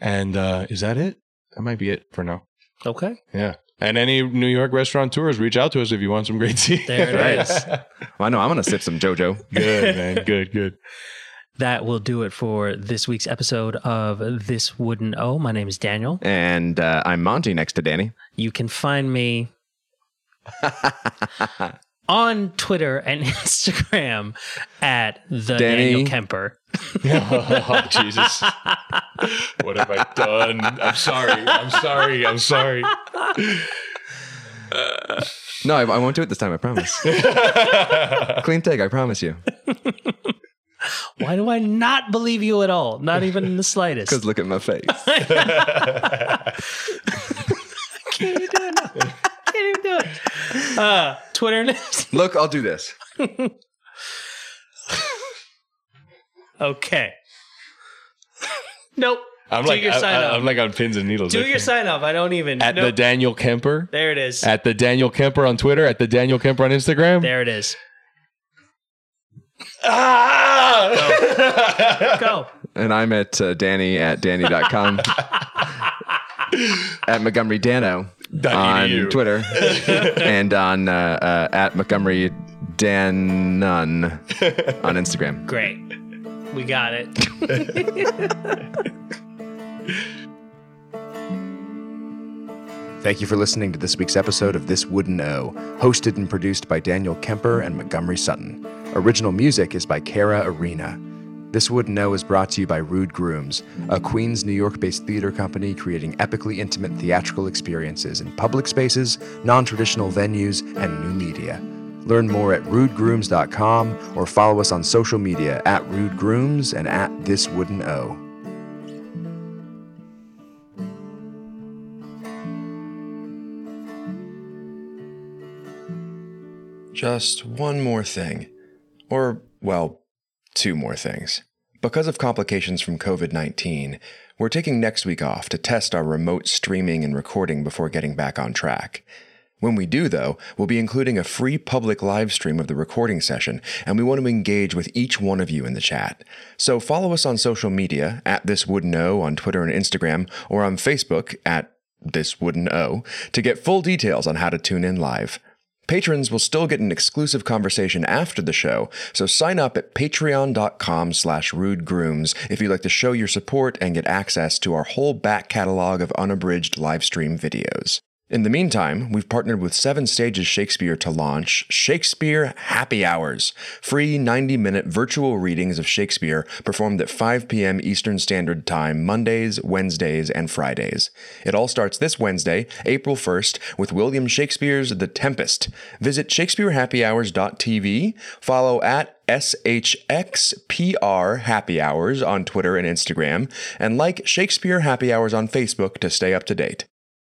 [0.00, 1.18] And uh, is that it?
[1.54, 2.46] That might be it for now.
[2.84, 3.20] Okay.
[3.32, 3.54] Yeah.
[3.80, 6.84] And any New York restaurateurs, reach out to us if you want some great tea.
[6.86, 7.38] There it Right.
[7.40, 7.64] is.
[8.18, 9.42] Well, I know I'm going to sip some JoJo.
[9.52, 10.24] good, man.
[10.24, 10.78] Good, good.
[11.58, 15.38] That will do it for this week's episode of This Wouldn't Oh.
[15.38, 16.18] My name is Daniel.
[16.22, 18.10] And uh, I'm Monty next to Danny.
[18.34, 19.50] You can find me
[22.08, 24.34] on Twitter and Instagram
[24.80, 25.92] at the Danny.
[25.92, 26.58] Daniel Kemper.
[27.04, 28.42] oh, Jesus.
[29.62, 30.60] what have I done?
[30.60, 31.46] I'm sorry.
[31.46, 32.26] I'm sorry.
[32.26, 32.82] I'm sorry.
[35.64, 36.52] No, I, I won't do it this time.
[36.52, 37.00] I promise.
[38.44, 38.80] Clean take.
[38.80, 39.36] I promise you.
[41.18, 42.98] Why do I not believe you at all?
[42.98, 44.10] Not even in the slightest.
[44.10, 44.82] Because look at my face.
[48.12, 48.74] can't even do it.
[48.94, 49.14] now.
[49.54, 50.78] Can't even do it.
[50.78, 51.78] Uh, Twitter and
[52.12, 52.92] look, I'll do this.
[56.60, 57.12] okay.
[58.96, 59.18] Nope.
[59.50, 60.32] I'm Do like your I, sign off.
[60.34, 61.32] am like on pins and needles.
[61.32, 62.02] Do I your sign off.
[62.02, 62.58] I don't even.
[62.58, 62.66] Know.
[62.66, 62.92] At the.
[62.92, 63.88] Daniel Kemper.
[63.92, 64.42] there it is.
[64.42, 65.84] At the Daniel Kemper on Twitter.
[65.86, 67.22] At the Daniel Kemper on Instagram.
[67.22, 67.76] there it is.
[69.84, 70.90] Ah!
[72.20, 72.46] Go.
[72.76, 75.00] And I'm at uh, Danny at Danny.com.
[77.08, 78.06] at Montgomery Dano
[78.44, 79.10] on edu.
[79.10, 79.42] Twitter.
[80.20, 82.30] and on uh, uh, at Montgomery
[82.76, 85.46] Dan Nunn on Instagram.
[85.46, 85.78] Great.
[86.54, 87.08] We got it.
[93.02, 96.68] Thank you for listening to this week's episode of This Wooden O, hosted and produced
[96.68, 98.64] by Daniel Kemper and Montgomery Sutton.
[98.94, 100.98] Original music is by Kara Arena.
[101.54, 105.06] This Wooden O is brought to you by Rude Grooms, a Queens, New York based
[105.06, 111.26] theater company creating epically intimate theatrical experiences in public spaces, non traditional venues, and new
[111.26, 111.60] media.
[112.06, 117.24] Learn more at rudegrooms.com or follow us on social media at Rude Grooms and at
[117.24, 118.18] This Wooden O.
[126.92, 128.48] Just one more thing.
[129.08, 130.00] Or, well,
[130.54, 131.42] two more things.
[131.80, 134.00] Because of complications from COVID 19,
[134.38, 138.38] we're taking next week off to test our remote streaming and recording before getting back
[138.38, 139.04] on track.
[139.60, 143.20] When we do, though, we'll be including a free public live stream of the recording
[143.20, 146.24] session, and we want to engage with each one of you in the chat.
[146.56, 150.64] So follow us on social media at This Wooden O on Twitter and Instagram, or
[150.64, 154.96] on Facebook at This Wooden O to get full details on how to tune in
[154.96, 155.38] live.
[155.86, 161.12] Patrons will still get an exclusive conversation after the show, so sign up at patreon.com
[161.12, 165.14] slash rudegrooms if you'd like to show your support and get access to our whole
[165.14, 168.00] back catalog of unabridged livestream videos.
[168.30, 173.52] In the meantime, we've partnered with Seven Stages Shakespeare to launch Shakespeare Happy Hours,
[173.82, 177.80] free 90 minute virtual readings of Shakespeare performed at 5 p.m.
[177.82, 181.10] Eastern Standard Time, Mondays, Wednesdays, and Fridays.
[181.44, 185.68] It all starts this Wednesday, April 1st, with William Shakespeare's The Tempest.
[186.00, 195.12] Visit ShakespeareHappyHours.tv, follow at SHXPR Happy Hours on Twitter and Instagram, and like Shakespeare Happy
[195.12, 196.86] Hours on Facebook to stay up to date.